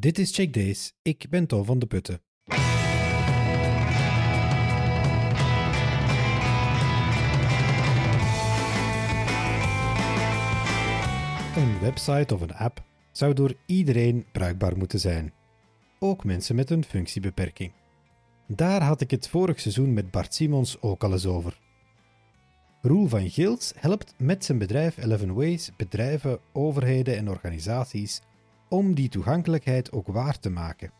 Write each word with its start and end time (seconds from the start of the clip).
Dit 0.00 0.18
is 0.18 0.34
Check 0.34 0.52
Days. 0.52 0.92
Ik 1.02 1.26
ben 1.30 1.46
Tom 1.46 1.64
van 1.64 1.78
de 1.78 1.86
Putten. 1.86 2.20
Een 11.56 11.80
website 11.80 12.34
of 12.34 12.40
een 12.40 12.54
app 12.54 12.82
zou 13.12 13.34
door 13.34 13.54
iedereen 13.66 14.26
bruikbaar 14.32 14.76
moeten 14.76 15.00
zijn. 15.00 15.32
Ook 15.98 16.24
mensen 16.24 16.56
met 16.56 16.70
een 16.70 16.84
functiebeperking. 16.84 17.72
Daar 18.46 18.82
had 18.82 19.00
ik 19.00 19.10
het 19.10 19.28
vorig 19.28 19.60
seizoen 19.60 19.92
met 19.92 20.10
Bart 20.10 20.34
Simons 20.34 20.80
ook 20.80 21.04
al 21.04 21.12
eens 21.12 21.26
over. 21.26 21.58
Roel 22.82 23.06
van 23.06 23.30
Gils 23.30 23.72
helpt 23.76 24.14
met 24.18 24.44
zijn 24.44 24.58
bedrijf 24.58 24.96
11 24.98 25.20
Ways 25.20 25.70
bedrijven, 25.76 26.38
overheden 26.52 27.16
en 27.16 27.28
organisaties 27.28 28.22
om 28.68 28.94
die 28.94 29.08
toegankelijkheid 29.08 29.92
ook 29.92 30.06
waar 30.06 30.38
te 30.38 30.50
maken. 30.50 30.90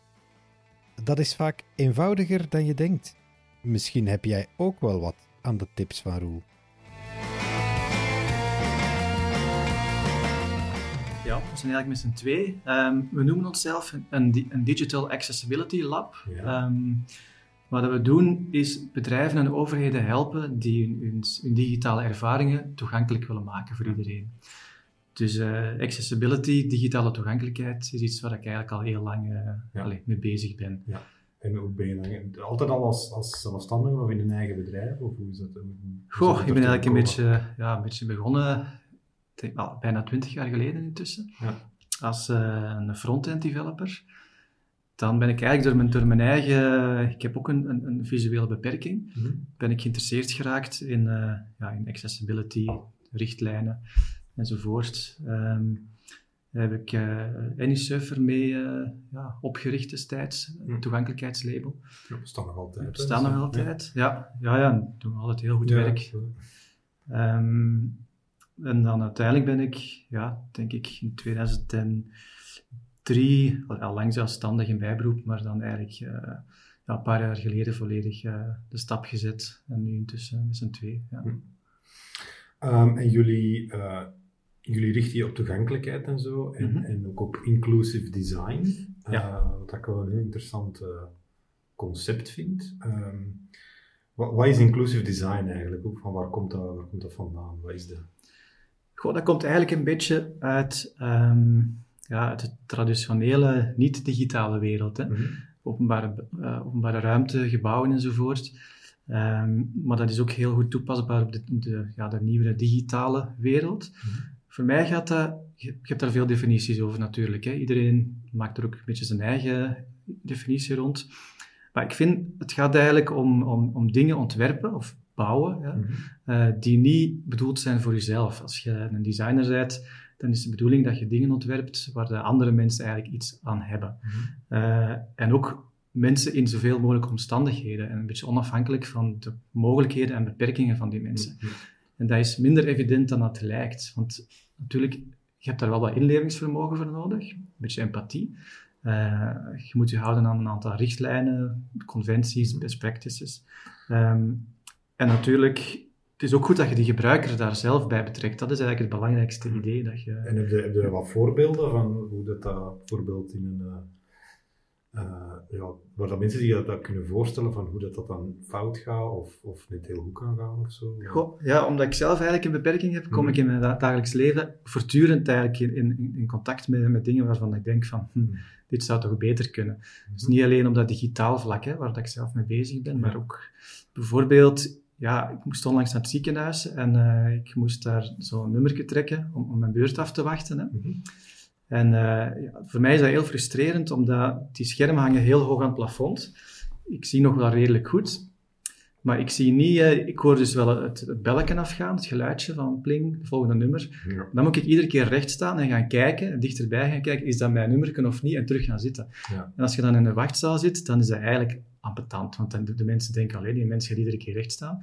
Dat 1.03 1.19
is 1.19 1.35
vaak 1.35 1.63
eenvoudiger 1.75 2.49
dan 2.49 2.65
je 2.65 2.73
denkt. 2.73 3.15
Misschien 3.61 4.07
heb 4.07 4.25
jij 4.25 4.47
ook 4.57 4.79
wel 4.79 4.99
wat 4.99 5.15
aan 5.41 5.57
de 5.57 5.67
tips 5.73 6.01
van 6.01 6.19
Roel. 6.19 6.43
Ja, 11.25 11.37
we 11.37 11.57
zijn 11.57 11.73
eigenlijk 11.73 11.87
met 11.87 11.97
z'n 11.97 12.13
twee. 12.13 12.59
Ehm, 12.63 13.01
we 13.11 13.23
noemen 13.23 13.45
onszelf 13.45 13.95
een, 14.09 14.47
een 14.49 14.63
Digital 14.63 15.09
Accessibility 15.09 15.81
Lab. 15.81 16.15
Ja. 16.35 16.43
Ehm, 16.43 16.93
wat 17.67 17.89
we 17.91 18.01
doen 18.01 18.47
is 18.51 18.91
bedrijven 18.91 19.39
en 19.39 19.53
overheden 19.53 20.05
helpen 20.05 20.59
die 20.59 20.87
hun, 20.87 20.99
hun, 21.01 21.23
hun 21.41 21.53
digitale 21.53 22.01
ervaringen 22.01 22.75
toegankelijk 22.75 23.25
willen 23.25 23.43
maken 23.43 23.75
voor 23.75 23.87
iedereen. 23.87 24.31
Dus 25.19 25.37
eh, 25.37 25.79
accessibility, 25.79 26.67
digitale 26.67 27.11
toegankelijkheid, 27.11 27.89
is 27.93 28.01
iets 28.01 28.19
waar 28.19 28.31
ik 28.33 28.45
eigenlijk 28.45 28.71
al 28.71 28.81
heel 28.81 29.01
lang 29.03 29.33
eh, 29.33 29.39
Ja. 29.73 29.81
allee, 29.83 30.01
mee 30.05 30.17
bezig 30.17 30.55
ben. 30.55 30.83
En 31.39 31.55
hoe 31.55 31.69
ben 31.69 31.87
je 31.87 31.95
dan? 32.31 32.43
Altijd 32.43 32.69
al 32.69 32.83
als, 32.83 33.11
als 33.11 33.41
zelfstandige 33.41 33.95
of 33.95 34.09
in 34.09 34.19
een 34.19 34.31
eigen 34.31 34.55
bedrijf? 34.55 34.99
Of 34.99 35.15
hoe 35.17 35.29
is 35.29 35.37
dat? 35.37 35.49
hoe- 35.53 35.63
Goh, 36.07 36.37
dat 36.37 36.47
ik 36.47 36.53
ben 36.53 36.63
eigenlijk 36.63 36.85
een 36.85 36.93
beetje, 36.93 37.41
ja, 37.57 37.75
een 37.77 37.81
beetje 37.83 38.05
begonnen, 38.05 38.67
denk, 39.35 39.79
bijna 39.81 40.03
twintig 40.03 40.33
jaar 40.33 40.47
geleden 40.47 40.83
intussen, 40.83 41.33
Ja. 41.39 41.53
als 41.99 42.29
eh, 42.29 42.75
een 42.79 42.95
front-end 42.95 43.41
developer. 43.41 44.03
Dan 44.95 45.19
ben 45.19 45.29
ik 45.29 45.41
eigenlijk 45.41 45.63
door 45.63 45.75
mijn, 45.75 45.89
door 45.89 46.07
mijn 46.07 46.29
eigen, 46.29 47.09
ik 47.09 47.21
heb 47.21 47.37
ook 47.37 47.47
een, 47.47 47.69
een, 47.69 47.85
een 47.85 48.05
visuele 48.05 48.47
beperking? 48.47 49.11
Mhm. 49.15 49.27
ben 49.57 49.71
ik 49.71 49.81
geïnteresseerd 49.81 50.31
geraakt 50.31 50.81
in, 50.81 51.03
ja, 51.59 51.69
in 51.77 51.87
accessibility, 51.87 52.65
richtlijnen 53.11 53.79
enzovoort. 54.39 55.19
Ehm 55.25 55.63
heb 56.51 56.73
ik 56.73 56.91
eh 56.91 57.25
AnySurfer 57.57 58.21
mee 58.21 58.55
eh, 58.55 58.87
ja, 59.11 59.37
opgericht 59.41 59.89
destijds, 59.89 60.55
een 60.59 60.73
Hm. 60.73 60.79
toegankelijkheidslabel. 60.79 61.79
Ja, 62.07 62.19
we 62.19 62.25
staan 62.25 62.45
nog 62.45 62.57
altijd. 62.57 62.85
We 62.85 62.91
hè, 62.91 62.97
staan 63.01 63.23
nog 63.23 63.35
altijd. 63.35 63.91
Ja, 63.93 64.31
ja, 64.39 64.57
ja, 64.57 64.87
doen 64.97 65.13
we 65.13 65.19
altijd 65.19 65.41
heel 65.41 65.57
goed 65.57 65.69
Ja, 65.69 65.75
werk. 65.75 66.13
Ehm, 67.07 67.77
en 68.63 68.83
dan 68.83 69.01
uiteindelijk 69.01 69.45
ben 69.45 69.59
ik, 69.59 70.05
ja, 70.09 70.41
denk 70.51 70.73
ik 70.73 70.97
in 71.01 71.15
2003, 71.15 73.63
al, 73.67 73.77
al 73.77 73.93
lang 73.93 74.13
zelfstandig 74.13 74.67
in 74.67 74.77
bijberoep, 74.77 75.25
maar 75.25 75.43
dan 75.43 75.61
eigenlijk 75.61 75.91
eh, 75.91 75.99
ja, 76.85 76.85
een 76.85 77.01
paar 77.01 77.21
jaar 77.21 77.35
geleden 77.35 77.75
volledig 77.75 78.21
de 78.69 78.77
stap 78.77 79.05
gezet. 79.05 79.63
En 79.67 79.83
nu 79.83 79.91
intussen 79.91 80.45
met 80.47 80.55
z'n 80.55 80.69
twee. 80.69 81.05
Ja. 81.11 81.21
Hm. 81.21 81.29
Ehm, 82.59 82.97
en 82.97 83.09
jullie, 83.09 83.73
jullie 84.61 84.91
richten 84.93 85.17
je 85.17 85.25
op 85.25 85.35
toegankelijkheid 85.35 86.05
en 86.07 86.19
zo, 86.19 86.51
en, 86.51 86.71
Mhm. 86.73 86.83
en 86.83 87.07
ook 87.07 87.19
op 87.19 87.39
inclusive 87.43 88.09
design, 88.09 88.87
eh, 89.03 89.13
Ja. 89.13 89.53
wat 89.59 89.73
ik 89.73 89.85
wel 89.85 90.01
een 90.01 90.09
heel 90.11 90.19
interessant 90.19 90.81
eh, 90.81 90.87
concept 91.75 92.29
vind. 92.29 92.75
Ehm, 92.79 93.17
wat, 94.13 94.33
wat 94.33 94.47
is 94.47 94.57
inclusive 94.59 95.03
design 95.03 95.45
eigenlijk? 95.47 95.85
Ook 95.85 95.99
van 95.99 96.13
waar 96.13 96.29
komt 96.29 96.51
dat, 96.51 96.75
waar 96.75 96.85
komt 96.85 97.01
dat 97.01 97.13
vandaan? 97.13 97.59
Wat 97.61 97.73
is 97.73 97.87
dat? 97.87 98.01
Goh, 98.93 99.13
dat 99.13 99.23
komt 99.23 99.43
eigenlijk 99.43 99.71
een 99.73 99.83
beetje 99.83 100.31
uit, 100.39 100.93
ehm, 100.97 101.57
ja, 102.07 102.29
uit 102.29 102.39
de 102.39 102.49
traditionele, 102.65 103.73
niet-digitale 103.77 104.59
wereld. 104.59 104.97
Hè. 104.97 105.05
Mhm. 105.05 105.21
openbare, 105.61 106.25
eh, 106.41 106.65
openbare 106.67 106.99
ruimte, 106.99 107.49
gebouwen 107.49 107.91
enzovoort. 107.91 108.59
Ehm, 109.07 109.61
maar 109.83 109.97
dat 109.97 110.09
is 110.09 110.19
ook 110.19 110.31
heel 110.31 110.53
goed 110.53 110.71
toepasbaar 110.71 111.21
op 111.21 111.31
de, 111.31 111.41
de, 111.45 111.87
ja, 111.95 112.07
de 112.07 112.21
nieuwe 112.21 112.55
digitale 112.55 113.29
wereld. 113.37 113.91
Mhm. 113.93 114.17
Voor 114.59 114.67
mij 114.67 114.87
gaat 114.87 115.07
dat, 115.07 115.35
je, 115.55 115.75
hebt 115.81 115.99
daar 115.99 116.11
veel 116.11 116.25
definities 116.25 116.81
over 116.81 116.99
natuurlijk. 116.99 117.43
Hè. 117.43 117.53
Iedereen 117.53 118.21
maakt 118.31 118.57
er 118.57 118.65
ook 118.65 118.73
een 118.73 118.81
beetje 118.85 119.05
zijn 119.05 119.21
eigen 119.21 119.85
definitie 120.05 120.75
rond. 120.75 121.09
Maar 121.73 121.83
ik 121.83 121.91
vind, 121.91 122.27
het 122.37 122.51
gaat 122.51 122.75
eigenlijk 122.75 123.15
om, 123.15 123.43
om, 123.43 123.71
om 123.73 123.91
dingen 123.91 124.17
ontwerpen 124.17 124.75
of 124.75 124.95
bouwen, 125.15 125.59
ja, 125.61 125.73
Mhm. 125.75 125.91
eh, 126.25 126.47
die 126.59 126.77
niet 126.77 127.25
bedoeld 127.25 127.59
zijn 127.59 127.81
voor 127.81 127.93
jezelf. 127.93 128.41
Als 128.41 128.63
je 128.63 128.71
een 128.71 129.01
designer 129.01 129.47
bent, 129.47 129.87
dan 130.17 130.29
is 130.29 130.43
de 130.43 130.49
bedoeling 130.49 130.85
dat 130.85 130.99
je 130.99 131.07
dingen 131.07 131.31
ontwerpt 131.31 131.89
waar 131.93 132.07
de 132.07 132.19
andere 132.21 132.51
mensen 132.51 132.85
eigenlijk 132.85 133.15
iets 133.15 133.39
aan 133.43 133.61
hebben. 133.61 133.97
Mhm. 134.01 134.55
Eh, 134.61 134.95
en 135.15 135.33
ook 135.33 135.71
mensen 135.91 136.33
in 136.33 136.47
zoveel 136.47 136.79
mogelijke 136.79 137.09
omstandigheden 137.09 137.89
en 137.89 137.97
een 137.97 138.05
beetje 138.05 138.27
onafhankelijk 138.27 138.85
van 138.85 139.15
de 139.19 139.33
mogelijkheden 139.51 140.15
en 140.15 140.23
beperkingen 140.23 140.77
van 140.77 140.89
die 140.89 141.01
mensen. 141.01 141.35
Mhm. 141.39 141.51
En 141.97 142.07
dat 142.07 142.17
is 142.19 142.37
minder 142.37 142.67
evident 142.67 143.09
dan 143.09 143.19
dat 143.19 143.41
lijkt. 143.41 143.91
Want 143.95 144.27
natuurlijk, 144.59 144.93
je 145.37 145.49
hebt 145.49 145.59
daar 145.59 145.69
wel 145.69 145.79
wat 145.79 145.95
inlevingsvermogen 145.95 146.77
voor 146.77 146.91
nodig, 146.91 147.31
een 147.31 147.53
beetje 147.57 147.81
empathie. 147.81 148.37
Eh, 148.81 149.35
je 149.57 149.71
moet 149.73 149.89
je 149.89 149.97
houden 149.97 150.25
aan 150.25 150.39
een 150.39 150.47
aantal 150.47 150.75
richtlijnen, 150.75 151.69
conventies, 151.85 152.57
best 152.57 152.79
practices. 152.79 153.45
Ehm, 153.87 154.31
en 154.95 155.07
natuurlijk, 155.07 155.57
het 156.13 156.23
is 156.23 156.33
ook 156.33 156.45
goed 156.45 156.57
dat 156.57 156.69
je 156.69 156.75
die 156.75 156.85
gebruiker 156.85 157.37
daar 157.37 157.55
zelf 157.55 157.87
bij 157.87 158.03
betrekt. 158.03 158.39
Dat 158.39 158.51
is 158.51 158.59
eigenlijk 158.59 158.91
het 158.91 158.99
belangrijkste 158.99 159.49
idee. 159.49 159.83
Dat 159.83 160.03
je... 160.03 160.13
En 160.13 160.35
heb 160.35 160.49
je, 160.49 160.55
heb 160.55 160.73
je 160.73 160.89
wat 160.89 161.09
voorbeelden 161.09 161.69
van 161.69 161.91
hoe 162.09 162.25
dat, 162.25 162.41
dat 162.41 162.77
bijvoorbeeld 162.77 163.33
in 163.33 163.45
een. 163.45 163.97
Eh, 164.91 165.31
ja, 165.49 165.65
waar 165.95 166.07
dat 166.07 166.19
mensen 166.19 166.39
zich 166.39 166.53
dat, 166.53 166.65
dat 166.65 166.81
kunnen 166.81 167.07
voorstellen 167.07 167.53
van 167.53 167.65
hoe 167.65 167.79
dat, 167.79 167.95
dat 167.95 168.07
dan 168.07 168.35
fout 168.47 168.77
gaat 168.77 169.11
of, 169.11 169.39
of 169.43 169.69
niet 169.69 169.87
heel 169.87 170.01
goed 170.01 170.13
kan 170.13 170.37
gaan 170.37 170.59
of 170.59 170.71
zo? 170.71 170.95
Goh, 171.05 171.41
ja, 171.41 171.65
omdat 171.65 171.85
ik 171.85 171.93
zelf 171.93 172.13
eigenlijk 172.19 172.45
een 172.45 172.51
beperking 172.61 172.93
heb, 172.93 173.09
kom 173.09 173.23
Mhm. 173.23 173.29
ik 173.33 173.37
in 173.39 173.45
mijn 173.45 173.61
da- 173.61 173.75
dagelijks 173.77 174.13
leven 174.13 174.55
voortdurend 174.63 175.27
eigenlijk 175.27 175.59
in, 175.59 175.75
in, 175.75 176.13
in 176.15 176.27
contact 176.27 176.67
met, 176.67 176.87
met 176.89 177.05
dingen 177.05 177.25
waarvan 177.25 177.55
ik 177.55 177.63
denk 177.63 177.85
van, 177.85 178.07
hm, 178.11 178.19
Mhm. 178.19 178.35
dit 178.67 178.83
zou 178.83 178.99
toch 179.01 179.17
beter 179.17 179.49
kunnen. 179.49 179.77
Dus 180.13 180.27
niet 180.27 180.43
alleen 180.43 180.67
op 180.67 180.73
dat 180.75 180.87
digitaal 180.87 181.39
vlak, 181.39 181.63
hè, 181.65 181.75
waar 181.75 181.87
dat 181.87 181.97
ik 181.97 182.07
zelf 182.07 182.33
mee 182.33 182.45
bezig 182.45 182.81
ben, 182.81 182.99
maar 182.99 183.15
ook 183.15 183.39
bijvoorbeeld, 183.93 184.79
ja, 184.95 185.29
ik 185.29 185.45
moest 185.45 185.65
onlangs 185.65 185.91
naar 185.93 186.01
het 186.01 186.09
ziekenhuis 186.09 186.71
en 186.73 186.95
eh, 186.95 187.35
ik 187.35 187.55
moest 187.55 187.83
daar 187.83 188.13
zo'n 188.17 188.51
nummertje 188.51 188.85
trekken 188.85 189.31
om, 189.33 189.51
om 189.51 189.59
mijn 189.59 189.71
beurt 189.71 189.97
af 189.97 190.11
te 190.11 190.23
wachten. 190.23 190.59
Hè. 190.59 190.65
Mhm. 190.71 190.91
En 191.69 191.93
eh, 191.93 192.51
voor 192.65 192.81
mij 192.81 192.93
is 192.93 192.99
dat 192.99 193.09
heel 193.09 193.23
frustrerend, 193.23 193.91
omdat 193.91 194.55
die 194.55 194.65
schermen 194.65 195.01
hangen 195.01 195.21
heel 195.21 195.41
hoog 195.41 195.61
aan 195.61 195.65
het 195.65 195.75
plafond. 195.75 196.35
Ik 196.85 197.05
zie 197.05 197.21
nog 197.21 197.35
wel 197.35 197.49
redelijk 197.49 197.87
goed, 197.87 198.27
maar 199.01 199.19
ik 199.19 199.29
zie 199.29 199.51
niet... 199.51 199.77
eh, 199.77 200.07
ik 200.07 200.19
hoor 200.19 200.35
dus 200.35 200.53
wel 200.53 200.81
het, 200.81 200.99
het 200.99 201.21
belletje 201.21 201.55
afgaan, 201.55 201.95
het 201.95 202.05
geluidje 202.05 202.53
van 202.53 202.81
pling, 202.81 203.17
het 203.17 203.27
volgende 203.27 203.55
nummer. 203.55 204.03
Ja. 204.07 204.27
Dan 204.33 204.43
moet 204.43 204.55
ik 204.55 204.63
iedere 204.63 204.87
keer 204.87 205.07
recht 205.07 205.29
staan 205.29 205.59
en 205.59 205.69
gaan 205.69 205.87
kijken, 205.87 206.39
dichterbij 206.39 206.91
gaan 206.91 207.01
kijken, 207.01 207.25
is 207.25 207.37
dat 207.37 207.51
mijn 207.51 207.69
nummerken 207.69 208.05
of 208.05 208.21
niet, 208.21 208.35
en 208.35 208.45
terug 208.45 208.65
gaan 208.65 208.79
zitten. 208.79 209.07
Ja. 209.33 209.51
En 209.55 209.63
als 209.63 209.75
je 209.75 209.81
dan 209.81 209.95
in 209.95 210.03
de 210.03 210.13
wachtzaal 210.13 210.57
zit, 210.57 210.85
dan 210.85 210.99
is 210.99 211.07
dat 211.07 211.19
eigenlijk 211.19 211.59
ambetant, 211.79 212.35
want 212.35 212.51
dan, 212.51 212.65
de, 212.65 212.73
de 212.73 212.83
mensen 212.83 213.13
denken, 213.13 213.37
alleen 213.37 213.53
die 213.53 213.65
mensen 213.65 213.89
gaat 213.89 213.97
iedere 213.97 214.17
keer 214.17 214.33
recht 214.33 214.51
staan. 214.51 214.79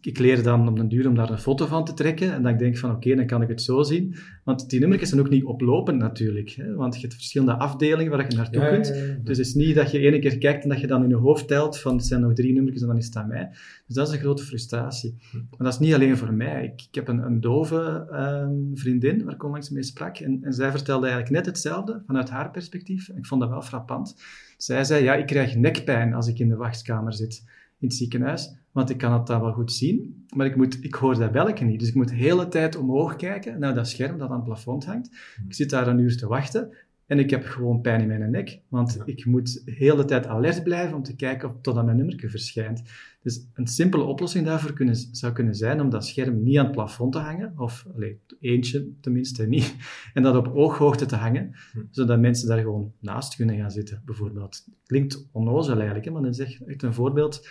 Ik, 0.00 0.18
leer 0.18 0.42
dan 0.42 0.68
op 0.68 0.76
den 0.76 0.88
duur 0.88 1.08
om 1.08 1.14
daar 1.14 1.30
een 1.30 1.38
foto 1.38 1.66
van 1.66 1.84
te 1.84 1.94
trekken, 1.94 2.32
en 2.32 2.42
dan 2.42 2.56
denk 2.56 2.74
ik 2.74 2.78
van, 2.78 2.90
oké, 2.90 3.14
dan 3.14 3.26
kan 3.26 3.42
ik 3.42 3.48
het 3.48 3.62
zo 3.62 3.82
zien. 3.82 4.14
Want 4.44 4.70
die 4.70 4.80
nummertjes 4.80 5.08
zijn 5.08 5.20
ook 5.20 5.30
niet 5.30 5.44
oplopend 5.44 5.98
natuurlijk, 5.98 6.50
hè, 6.50 6.74
want 6.74 6.94
je 6.94 7.00
hebt 7.00 7.14
verschillende 7.14 7.52
afdelingen 7.58 8.10
waar 8.10 8.30
je 8.30 8.36
naartoe 8.36 8.62
Ja, 8.62 8.68
kunt. 8.68 8.86
ja, 8.86 8.94
ja. 8.94 9.16
Dus 9.22 9.38
het 9.38 9.46
is 9.46 9.54
niet 9.54 9.74
dat 9.74 9.90
je 9.90 9.98
ene 9.98 10.18
keer 10.18 10.38
kijkt 10.38 10.62
en 10.62 10.68
dat 10.68 10.80
je 10.80 10.86
dan 10.86 11.02
in 11.02 11.08
je 11.08 11.14
hoofd 11.14 11.48
telt 11.48 11.80
van 11.80 11.96
het 11.96 12.06
zijn 12.06 12.20
nog 12.20 12.32
drie 12.32 12.52
nummertjes 12.52 12.82
en 12.82 12.88
dan 12.88 12.96
is 12.96 13.06
het 13.06 13.16
aan 13.16 13.28
mij. 13.28 13.48
Dus 13.86 13.96
dat 13.96 14.08
is 14.08 14.14
een 14.14 14.20
grote 14.20 14.42
frustratie. 14.42 15.14
Maar 15.32 15.42
dat 15.58 15.72
is 15.72 15.78
niet 15.78 15.94
alleen 15.94 16.16
voor 16.16 16.32
mij. 16.34 16.64
Ik, 16.64 16.86
ik 16.88 16.94
heb 16.94 17.08
een, 17.08 17.18
een 17.18 17.40
dove 17.40 18.06
ehm, 18.10 18.54
vriendin 18.74 19.24
waar 19.24 19.34
ik 19.34 19.44
onlangs 19.44 19.70
mee 19.70 19.82
sprak 19.82 20.16
en, 20.18 20.38
en 20.42 20.52
zij 20.52 20.70
vertelde 20.70 21.06
eigenlijk 21.06 21.36
net 21.36 21.46
hetzelfde 21.46 22.02
vanuit 22.06 22.30
haar 22.30 22.50
perspectief. 22.50 23.08
Ik 23.08 23.26
vond 23.26 23.40
dat 23.40 23.50
wel 23.50 23.62
frappant. 23.62 24.16
Zij 24.56 24.84
zei, 24.84 25.04
ja, 25.04 25.14
ik 25.14 25.26
krijg 25.26 25.56
nekpijn 25.56 26.14
als 26.14 26.28
ik 26.28 26.38
in 26.38 26.48
de 26.48 26.56
wachtkamer 26.56 27.12
zit 27.12 27.42
in 27.78 27.88
het 27.88 27.96
ziekenhuis, 27.96 28.54
want 28.74 28.90
ik 28.90 28.98
kan 28.98 29.12
het 29.12 29.26
dan 29.26 29.40
wel 29.40 29.52
goed 29.52 29.72
zien, 29.72 30.26
maar 30.36 30.46
ik, 30.46 30.56
moet, 30.56 30.84
ik 30.84 30.94
hoor 30.94 31.18
dat 31.18 31.32
belletje 31.32 31.64
niet. 31.64 31.78
Dus 31.78 31.88
ik 31.88 31.94
moet 31.94 32.08
de 32.08 32.14
hele 32.14 32.48
tijd 32.48 32.76
omhoog 32.76 33.16
kijken 33.16 33.58
naar 33.58 33.74
dat 33.74 33.88
scherm 33.88 34.18
dat 34.18 34.28
aan 34.28 34.36
het 34.36 34.44
plafond 34.44 34.84
hangt. 34.84 35.10
Ik 35.46 35.54
zit 35.54 35.70
daar 35.70 35.88
een 35.88 35.98
uur 35.98 36.16
te 36.16 36.26
wachten 36.26 36.76
en 37.06 37.18
ik 37.18 37.30
heb 37.30 37.44
gewoon 37.44 37.80
pijn 37.80 38.00
in 38.00 38.08
mijn 38.08 38.30
nek, 38.30 38.60
want 38.68 39.02
ik 39.04 39.24
moet 39.24 39.64
de 39.64 39.72
hele 39.72 40.04
tijd 40.04 40.26
alert 40.26 40.62
blijven 40.62 40.96
om 40.96 41.02
te 41.02 41.16
kijken 41.16 41.48
of 41.48 41.54
totdat 41.60 41.84
mijn 41.84 41.96
nummer 41.96 42.30
verschijnt. 42.30 42.82
Dus 43.22 43.46
een 43.52 43.66
simpele 43.66 44.02
oplossing 44.02 44.46
daarvoor 44.46 44.72
kunnen, 44.72 44.96
zou 44.96 45.32
kunnen 45.32 45.54
zijn 45.54 45.80
om 45.80 45.90
dat 45.90 46.06
scherm 46.06 46.42
niet 46.42 46.58
aan 46.58 46.64
het 46.64 46.74
plafond 46.74 47.12
te 47.12 47.18
hangen, 47.18 47.52
of 47.56 47.86
eentje 48.40 48.88
tenminste 49.00 49.46
niet, 49.46 49.76
en 50.14 50.22
dat 50.22 50.36
op 50.36 50.54
ooghoogte 50.54 51.06
te 51.06 51.16
hangen, 51.16 51.54
hm. 51.72 51.78
zodat 51.90 52.20
mensen 52.20 52.48
daar 52.48 52.60
gewoon 52.60 52.92
naast 53.00 53.36
kunnen 53.36 53.56
gaan 53.56 53.70
zitten, 53.70 54.02
bijvoorbeeld. 54.04 54.66
Klinkt 54.86 55.28
onnozel 55.32 55.74
eigenlijk, 55.74 56.04
hè, 56.04 56.10
maar 56.10 56.22
dat 56.22 56.38
is 56.38 56.58
echt 56.66 56.82
een 56.82 56.94
voorbeeld 56.94 57.48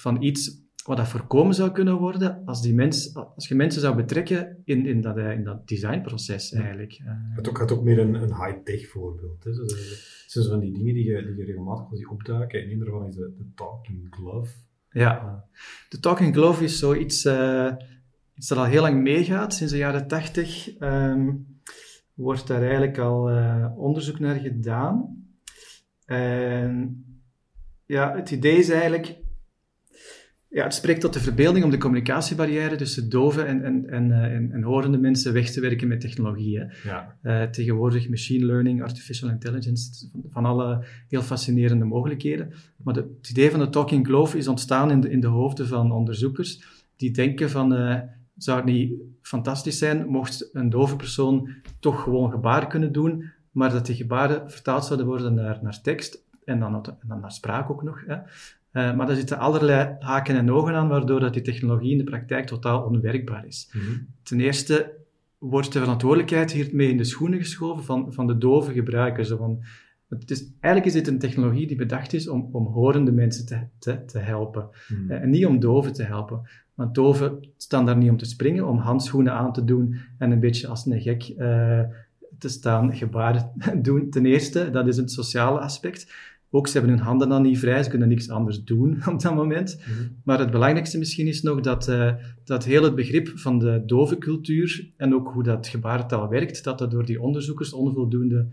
van 0.00 0.22
iets 0.22 0.68
wat 0.84 0.96
dat 0.96 1.08
voorkomen 1.08 1.54
zou 1.54 1.70
kunnen 1.70 1.98
worden 1.98 2.42
als, 2.44 2.62
die 2.62 2.74
mens, 2.74 3.14
als 3.14 3.48
je 3.48 3.54
mensen 3.54 3.80
zou 3.80 3.96
betrekken 3.96 4.62
in, 4.64 4.86
in, 4.86 5.00
dat, 5.00 5.16
eh, 5.16 5.32
in 5.32 5.44
dat 5.44 5.68
designproces 5.68 6.52
eigenlijk. 6.52 6.92
Eh, 6.92 7.12
het 7.34 7.48
ook, 7.48 7.58
het 7.58 7.72
ook 7.72 7.82
meer 7.82 7.98
een, 7.98 8.14
een 8.14 8.44
high-tech 8.44 8.88
voorbeeld. 8.88 9.44
Hè. 9.44 9.50
Het 9.50 10.24
zijn 10.26 10.44
van 10.44 10.60
die 10.60 10.72
dingen 10.72 10.94
die 10.94 11.04
je, 11.04 11.22
die 11.22 11.36
je 11.36 11.44
regelmatig 11.44 11.98
ziet 11.98 12.08
opduiken. 12.08 12.62
En 12.62 12.70
een 12.70 12.78
daarvan 12.78 13.06
is 13.06 13.14
de, 13.14 13.34
de 13.38 13.44
Talking 13.54 14.06
Glove. 14.10 14.52
Ja, 14.90 15.44
de 15.88 16.00
Talking 16.00 16.34
Glove 16.34 16.64
is 16.64 16.78
zoiets 16.78 17.24
uh, 17.24 17.72
iets 18.34 18.48
dat 18.48 18.58
al 18.58 18.64
heel 18.64 18.82
lang 18.82 19.02
meegaat. 19.02 19.54
Sinds 19.54 19.72
de 19.72 19.78
jaren 19.78 20.06
tachtig 20.06 20.80
um, 20.80 21.60
wordt 22.14 22.46
daar 22.46 22.62
eigenlijk 22.62 22.98
al 22.98 23.30
uh, 23.30 23.66
onderzoek 23.76 24.18
naar 24.18 24.36
gedaan. 24.36 25.24
En 26.04 27.04
ja, 27.86 28.16
het 28.16 28.30
idee 28.30 28.56
is 28.56 28.68
eigenlijk 28.68 29.18
ja, 30.52 30.64
het 30.64 30.74
spreekt 30.74 31.00
tot 31.00 31.12
de 31.12 31.20
verbeelding 31.20 31.64
om 31.64 31.70
de 31.70 31.78
communicatiebarrière 31.78 32.76
tussen 32.76 33.08
dove 33.08 33.42
en, 33.42 33.64
en, 33.64 33.90
en, 33.90 34.12
eh, 34.12 34.34
en, 34.34 34.52
en 34.52 34.62
horende 34.62 34.98
mensen 34.98 35.32
weg 35.32 35.50
te 35.50 35.60
werken 35.60 35.88
met 35.88 36.00
technologie. 36.00 36.64
Ja. 36.84 37.16
Uh, 37.22 37.42
tegenwoordig 37.42 38.08
machine 38.08 38.46
learning, 38.46 38.82
artificial 38.82 39.30
intelligence, 39.30 40.08
van, 40.30 40.44
alle 40.44 40.84
heel 41.08 41.22
fascinerende 41.22 41.84
mogelijkheden. 41.84 42.52
Maar 42.76 42.94
de, 42.94 43.14
het 43.16 43.30
idee 43.30 43.50
van 43.50 43.60
de 43.60 43.68
talking 43.68 44.06
glove 44.06 44.38
is 44.38 44.48
ontstaan 44.48 44.90
in 44.90 45.00
de, 45.00 45.10
in 45.10 45.20
de 45.20 45.26
hoofden 45.26 45.66
van 45.66 45.92
onderzoekers 45.92 46.62
die 46.96 47.10
denken 47.10 47.50
van, 47.50 47.72
uh, 47.72 48.00
zou 48.36 48.56
het 48.56 48.66
niet 48.66 48.92
fantastisch 49.22 49.78
zijn 49.78 50.06
mocht 50.06 50.48
een 50.52 50.70
dove 50.70 50.96
persoon 50.96 51.50
toch 51.80 52.02
gewoon 52.02 52.30
gebaren 52.30 52.68
kunnen 52.68 52.92
doen, 52.92 53.24
maar 53.50 53.70
dat 53.70 53.86
die 53.86 53.96
gebaren 53.96 54.50
vertaald 54.50 54.84
zouden 54.84 55.06
worden 55.06 55.34
naar, 55.34 55.58
naar 55.62 55.80
tekst 55.80 56.24
en 56.44 56.60
dan, 56.60 56.74
en 56.74 57.08
dan 57.08 57.20
naar 57.20 57.32
spraak 57.32 57.70
ook 57.70 57.82
nog. 57.82 58.02
Hè. 58.06 58.16
Uh, 58.72 58.96
maar 58.96 59.06
daar 59.06 59.16
zitten 59.16 59.38
allerlei 59.38 59.96
haken 59.98 60.36
en 60.36 60.52
ogen 60.52 60.74
aan, 60.74 60.88
waardoor 60.88 61.20
dat 61.20 61.32
die 61.32 61.42
technologie 61.42 61.92
in 61.92 61.98
de 61.98 62.04
praktijk 62.04 62.46
totaal 62.46 62.82
onwerkbaar 62.82 63.46
is. 63.46 63.70
Mhm. 63.72 63.98
Ten 64.22 64.40
eerste 64.40 64.98
wordt 65.38 65.72
de 65.72 65.78
verantwoordelijkheid 65.78 66.52
hiermee 66.52 66.88
in 66.88 66.96
de 66.96 67.04
schoenen 67.04 67.38
geschoven 67.38 67.84
van, 67.84 68.12
van 68.12 68.26
de 68.26 68.38
dove 68.38 68.72
gebruikers. 68.72 69.28
Van, 69.28 69.64
het 70.08 70.30
is, 70.30 70.44
eigenlijk 70.60 70.86
is 70.86 71.02
dit 71.02 71.12
een 71.12 71.18
technologie 71.18 71.66
die 71.66 71.76
bedacht 71.76 72.12
is 72.12 72.28
om, 72.28 72.48
om 72.52 72.66
horende 72.66 73.12
mensen 73.12 73.46
te, 73.46 73.60
te, 73.78 74.04
te 74.04 74.18
helpen. 74.18 74.68
Mhm. 74.88 75.10
Eh, 75.10 75.22
en 75.22 75.30
niet 75.30 75.46
om 75.46 75.60
doven 75.60 75.92
te 75.92 76.02
helpen. 76.02 76.48
Want 76.74 76.94
doven 76.94 77.48
staan 77.56 77.86
daar 77.86 77.96
niet 77.96 78.10
om 78.10 78.16
te 78.16 78.24
springen, 78.24 78.66
om 78.66 78.78
handschoenen 78.78 79.32
aan 79.32 79.52
te 79.52 79.64
doen 79.64 79.96
en 80.18 80.30
een 80.30 80.40
beetje 80.40 80.66
als 80.66 80.86
een 80.86 81.00
gek 81.00 81.28
uh, 81.28 81.80
te 82.38 82.48
staan 82.48 82.96
gebaren 82.96 83.52
doen. 83.82 84.10
Ten 84.10 84.26
eerste, 84.26 84.70
dat 84.70 84.86
is 84.86 84.96
het 84.96 85.12
sociale 85.12 85.58
aspect. 85.58 86.12
Ook, 86.52 86.66
ze 86.66 86.78
hebben 86.78 86.96
hun 86.96 87.04
handen 87.04 87.28
dan 87.28 87.42
niet 87.42 87.58
vrij, 87.58 87.82
ze 87.82 87.90
kunnen 87.90 88.08
niks 88.08 88.30
anders 88.30 88.64
doen 88.64 89.02
op 89.12 89.20
dat 89.20 89.34
moment. 89.34 89.78
Mhm. 89.78 90.08
Maar 90.24 90.38
het 90.38 90.50
belangrijkste 90.50 90.98
misschien 90.98 91.26
is 91.26 91.42
nog 91.42 91.60
dat, 91.60 91.88
uh, 91.88 92.14
dat 92.44 92.64
heel 92.64 92.82
het 92.82 92.94
begrip 92.94 93.28
van 93.34 93.58
de 93.58 93.82
dove 93.86 94.18
cultuur 94.18 94.90
en 94.96 95.14
ook 95.14 95.32
hoe 95.32 95.42
dat 95.42 95.68
gebarentaal 95.68 96.28
werkt, 96.28 96.64
dat 96.64 96.78
dat 96.78 96.90
door 96.90 97.06
die 97.06 97.22
onderzoekers 97.22 97.72
onvoldoende 97.72 98.46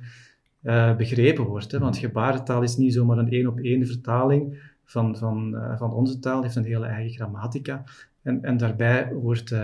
uh, 0.64 0.96
begrepen 0.96 1.44
wordt. 1.44 1.72
Hè? 1.72 1.80
Want 1.80 1.98
gebarentaal 1.98 2.64
is 2.64 2.78
niet 2.78 2.94
zomaar 2.94 3.18
een 3.18 3.32
één-op-één 3.32 3.86
vertaling 3.86 4.72
van, 4.84 5.18
van, 5.18 5.54
uh, 5.54 5.78
van 5.78 5.92
onze 5.92 6.20
taal, 6.20 6.36
het 6.36 6.44
heeft 6.44 6.56
een 6.56 6.74
hele 6.74 6.86
eigen 6.86 7.16
grammatica. 7.16 7.84
En, 8.22 8.44
en 8.44 8.58
daarbij 8.58 9.14
wordt 9.14 9.56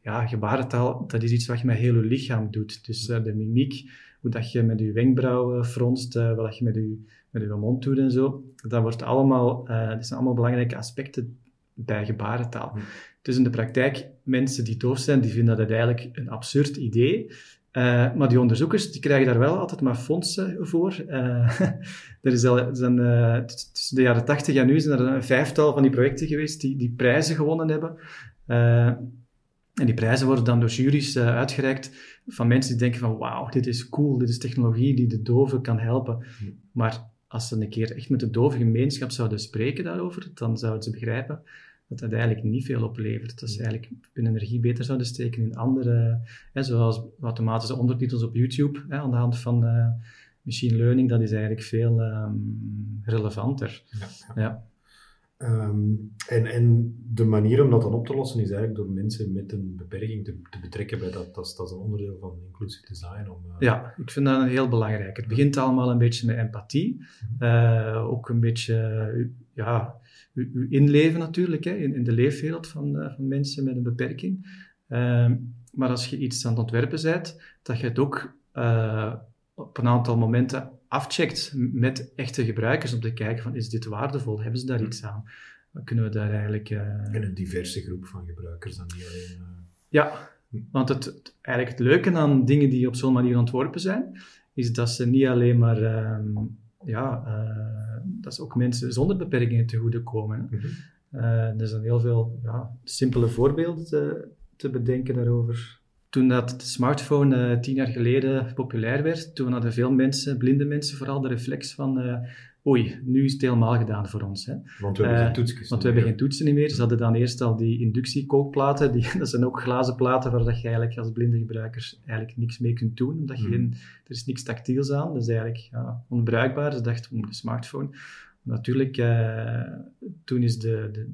ja, 0.00 0.26
gebarentaal, 0.26 1.04
dat 1.06 1.22
is 1.22 1.32
iets 1.32 1.46
wat 1.46 1.60
je 1.60 1.66
met 1.66 1.76
heel 1.76 1.94
je 1.94 2.00
lichaam 2.00 2.50
doet. 2.50 2.86
Dus 2.86 3.06
de 3.06 3.34
mimiek, 3.34 3.90
hoe 4.20 4.30
dat 4.30 4.52
je 4.52 4.62
met 4.62 4.80
je 4.80 4.92
wenkbrauwen 4.92 5.64
fronst, 5.64 6.14
wat 6.14 6.58
je 6.58 6.64
met 6.64 6.74
je 6.74 7.04
met 7.30 7.42
uw 7.42 7.58
mond 7.58 7.82
doet 7.82 7.98
en 7.98 8.10
zo. 8.10 8.44
Dat, 8.68 8.82
wordt 8.82 9.02
allemaal, 9.02 9.70
uh, 9.70 9.88
dat 9.88 10.06
zijn 10.06 10.18
allemaal 10.18 10.34
belangrijke 10.34 10.76
aspecten 10.76 11.38
bij 11.74 12.04
gebarentaal. 12.04 12.70
Hm. 12.70 12.78
Dus 13.22 13.36
in 13.36 13.44
de 13.44 13.50
praktijk, 13.50 14.06
mensen 14.22 14.64
die 14.64 14.76
doof 14.76 14.98
zijn, 14.98 15.20
die 15.20 15.32
vinden 15.32 15.56
dat 15.56 15.70
eigenlijk 15.70 16.08
een 16.12 16.28
absurd 16.28 16.76
idee. 16.76 17.30
Uh, 17.72 18.14
maar 18.14 18.28
die 18.28 18.40
onderzoekers 18.40 18.92
die 18.92 19.00
krijgen 19.00 19.26
daar 19.26 19.38
wel 19.38 19.58
altijd 19.58 19.80
maar 19.80 19.94
fondsen 19.94 20.56
voor. 20.60 21.04
Uh, 21.08 21.60
er 22.22 22.32
is 22.32 22.44
al, 22.44 22.74
zijn, 22.74 22.96
tussen 23.46 23.96
de 23.96 24.02
jaren 24.02 24.24
80 24.24 24.56
en 24.56 24.66
nu 24.66 24.80
zijn 24.80 24.98
er 24.98 25.06
een 25.06 25.22
vijftal 25.22 25.72
van 25.72 25.82
die 25.82 25.90
projecten 25.90 26.26
geweest 26.26 26.60
die, 26.60 26.76
die 26.76 26.94
prijzen 26.96 27.36
gewonnen 27.36 27.68
hebben. 27.68 27.96
en 29.74 29.86
die 29.86 29.94
prijzen 29.94 30.26
worden 30.26 30.44
dan 30.44 30.60
door 30.60 30.68
juries 30.68 31.18
uitgereikt 31.18 31.90
van 32.26 32.46
mensen 32.46 32.70
die 32.70 32.80
denken 32.80 33.00
van 33.00 33.16
wauw, 33.16 33.48
dit 33.48 33.66
is 33.66 33.88
cool, 33.88 34.18
dit 34.18 34.28
is 34.28 34.38
technologie 34.38 34.96
die 34.96 35.06
de 35.06 35.22
doven 35.22 35.62
kan 35.62 35.78
helpen. 35.78 36.24
Hm. 36.38 36.44
Maar 36.72 37.10
als 37.28 37.48
ze 37.48 37.60
een 37.60 37.68
keer 37.68 37.96
echt 37.96 38.10
met 38.10 38.20
de 38.20 38.30
dove 38.30 38.56
gemeenschap 38.56 39.10
zouden 39.10 39.38
spreken 39.38 39.84
daarover, 39.84 40.30
dan 40.34 40.58
zouden 40.58 40.82
ze 40.82 40.90
begrijpen 40.90 41.42
dat 41.88 41.98
dat 41.98 42.12
eigenlijk 42.12 42.42
niet 42.44 42.64
veel 42.64 42.84
oplevert. 42.84 43.40
Dat 43.40 43.50
ze 43.50 43.62
eigenlijk 43.62 43.92
hun 44.12 44.26
energie 44.26 44.60
beter 44.60 44.84
zouden 44.84 45.06
steken 45.06 45.42
in 45.42 45.56
andere, 45.56 46.20
hè, 46.52 46.62
zoals 46.62 47.02
automatische 47.20 47.76
ondertitels 47.76 48.22
op 48.22 48.34
YouTube, 48.34 48.84
hè, 48.88 48.98
aan 48.98 49.10
de 49.10 49.16
hand 49.16 49.38
van 49.38 49.64
uh, 49.64 49.86
machine 50.42 50.76
learning, 50.76 51.08
dat 51.08 51.20
is 51.20 51.30
eigenlijk 51.30 51.62
veel 51.62 52.00
um, 52.00 53.00
relevanter. 53.02 53.82
Ja, 53.90 54.42
ja. 54.42 54.66
Ehm, 55.38 55.94
en, 56.28 56.46
en 56.46 56.96
de 57.12 57.24
manier 57.24 57.64
om 57.64 57.70
dat 57.70 57.82
dan 57.82 57.94
op 57.94 58.06
te 58.06 58.14
lossen 58.14 58.40
is 58.40 58.50
eigenlijk 58.50 58.78
door 58.78 58.90
mensen 58.90 59.32
met 59.32 59.52
een 59.52 59.76
beperking 59.76 60.24
te, 60.24 60.40
te 60.50 60.58
betrekken 60.60 60.98
bij 60.98 61.10
dat. 61.10 61.34
Dat 61.34 61.46
is, 61.46 61.54
dat 61.54 61.66
is 61.66 61.72
een 61.72 61.78
onderdeel 61.78 62.16
van 62.20 62.38
inclusive 62.46 62.86
design. 62.86 63.28
Om, 63.28 63.42
uh... 63.46 63.56
Ja, 63.58 63.94
ik 63.96 64.10
vind 64.10 64.26
dat 64.26 64.48
heel 64.48 64.68
belangrijk. 64.68 65.16
Het 65.16 65.26
begint 65.26 65.56
allemaal 65.56 65.90
een 65.90 65.98
beetje 65.98 66.26
met 66.26 66.36
empathie. 66.36 67.04
Uh, 67.40 68.06
ook 68.10 68.28
een 68.28 68.40
beetje 68.40 69.30
ja, 69.52 70.00
uw 70.34 70.66
inleven 70.68 71.18
natuurlijk, 71.18 71.64
hè, 71.64 71.74
in, 71.74 71.94
in 71.94 72.04
de 72.04 72.12
leefwereld 72.12 72.66
van, 72.66 72.96
uh, 72.96 73.14
van 73.14 73.28
mensen 73.28 73.64
met 73.64 73.76
een 73.76 73.82
beperking. 73.82 74.46
Ehm, 74.88 75.36
maar 75.72 75.88
als 75.88 76.06
je 76.06 76.18
iets 76.18 76.46
aan 76.46 76.52
het 76.52 76.60
ontwerpen 76.60 77.02
bent, 77.02 77.40
dat 77.62 77.80
je 77.80 77.86
het 77.86 77.98
ook 77.98 78.36
op 79.54 79.78
een 79.78 79.86
aantal 79.86 80.16
momenten 80.16 80.77
afcheckt 80.88 81.52
met 81.56 82.12
echte 82.14 82.44
gebruikers 82.44 82.92
om 82.92 83.00
te 83.00 83.12
kijken 83.12 83.42
van 83.42 83.54
is 83.54 83.68
dit 83.68 83.84
waardevol, 83.84 84.42
hebben 84.42 84.60
ze 84.60 84.66
daar 84.66 84.82
iets 84.82 85.04
aan? 85.04 85.24
Kunnen 85.84 86.04
we 86.04 86.10
daar 86.10 86.30
eigenlijk... 86.30 86.70
Uh... 86.70 86.78
En 87.14 87.22
een 87.22 87.34
diverse 87.34 87.80
groep 87.80 88.06
van 88.06 88.26
gebruikers 88.26 88.76
dan 88.76 88.86
niet 88.96 89.06
alleen... 89.06 89.38
Uh... 89.40 89.56
Ja, 89.88 90.30
want 90.70 90.88
het, 90.88 91.34
eigenlijk 91.40 91.78
het 91.78 91.86
leuke 91.86 92.12
aan 92.12 92.44
dingen 92.44 92.70
die 92.70 92.88
op 92.88 92.94
zo'n 92.94 93.12
manier 93.12 93.38
ontworpen 93.38 93.80
zijn, 93.80 94.20
is 94.52 94.72
dat 94.72 94.90
ze 94.90 95.06
niet 95.06 95.26
alleen 95.26 95.58
maar... 95.58 95.82
Uh, 95.82 96.40
ja, 96.84 97.24
uh, 97.26 98.00
dat 98.04 98.34
ze 98.34 98.42
ook 98.42 98.56
mensen 98.56 98.92
zonder 98.92 99.16
beperkingen 99.16 99.66
te 99.66 99.76
goede 99.76 100.02
komen. 100.02 100.48
Mm 100.50 100.58
-hmm. 100.60 101.60
er 101.60 101.66
zijn 101.66 101.82
heel 101.82 102.00
veel 102.00 102.40
ja, 102.42 102.70
simpele 102.84 103.28
voorbeelden 103.28 103.84
te, 103.84 104.28
te 104.56 104.70
bedenken 104.70 105.14
daarover 105.14 105.77
toen 106.10 106.28
dat 106.28 106.50
de 106.50 106.66
smartphone 106.66 107.52
uh, 107.52 107.60
tien 107.60 107.74
jaar 107.74 107.86
geleden 107.86 108.54
populair 108.54 109.02
werd, 109.02 109.34
toen 109.34 109.52
hadden 109.52 109.72
veel 109.72 109.92
mensen, 109.92 110.38
blinde 110.38 110.64
mensen 110.64 110.96
vooral, 110.96 111.20
de 111.20 111.28
reflex 111.28 111.74
van 111.74 112.00
uh, 112.00 112.18
oei, 112.66 113.00
nu 113.04 113.24
is 113.24 113.32
het 113.32 113.40
helemaal 113.40 113.78
gedaan 113.78 114.08
voor 114.08 114.22
ons. 114.22 114.46
Hè. 114.46 114.54
Want 114.78 114.98
we 114.98 115.02
hebben 115.04 115.20
uh, 115.20 115.26
geen 115.26 115.34
toetsen 115.34 115.68
Want 115.68 115.82
we 115.82 115.88
hebben 115.88 116.06
geen 116.06 116.16
toetsen 116.16 116.54
meer. 116.54 116.68
Ze 116.70 116.80
hadden 116.80 116.98
dan 116.98 117.14
eerst 117.14 117.40
al 117.40 117.56
die 117.56 117.80
inductiekookplaten, 117.80 118.92
die, 118.92 119.06
dat 119.18 119.28
zijn 119.28 119.46
ook 119.46 119.60
glazen 119.60 119.94
platen 119.94 120.30
waar 120.30 120.44
dat 120.44 120.60
je 120.60 120.68
eigenlijk 120.68 120.98
als 120.98 121.12
blinde 121.12 121.38
gebruikers 121.38 122.00
eigenlijk 122.06 122.38
niks 122.38 122.58
mee 122.58 122.72
kunt 122.72 122.96
doen, 122.96 123.18
omdat 123.18 123.38
je 123.38 123.46
hmm. 123.46 123.70
er 124.04 124.10
is 124.10 124.24
niks 124.24 124.42
tactiels 124.42 124.92
aan, 124.92 125.12
dat 125.12 125.22
is 125.22 125.28
eigenlijk 125.28 125.68
ja, 125.70 126.04
onbruikbaar. 126.08 126.72
Ze 126.72 126.80
dachten, 126.80 127.20
de 127.20 127.34
smartphone. 127.34 127.88
Natuurlijk, 128.42 128.96
toen 130.24 130.42
is 130.42 130.58
de, 130.58 130.88
de 130.92 131.10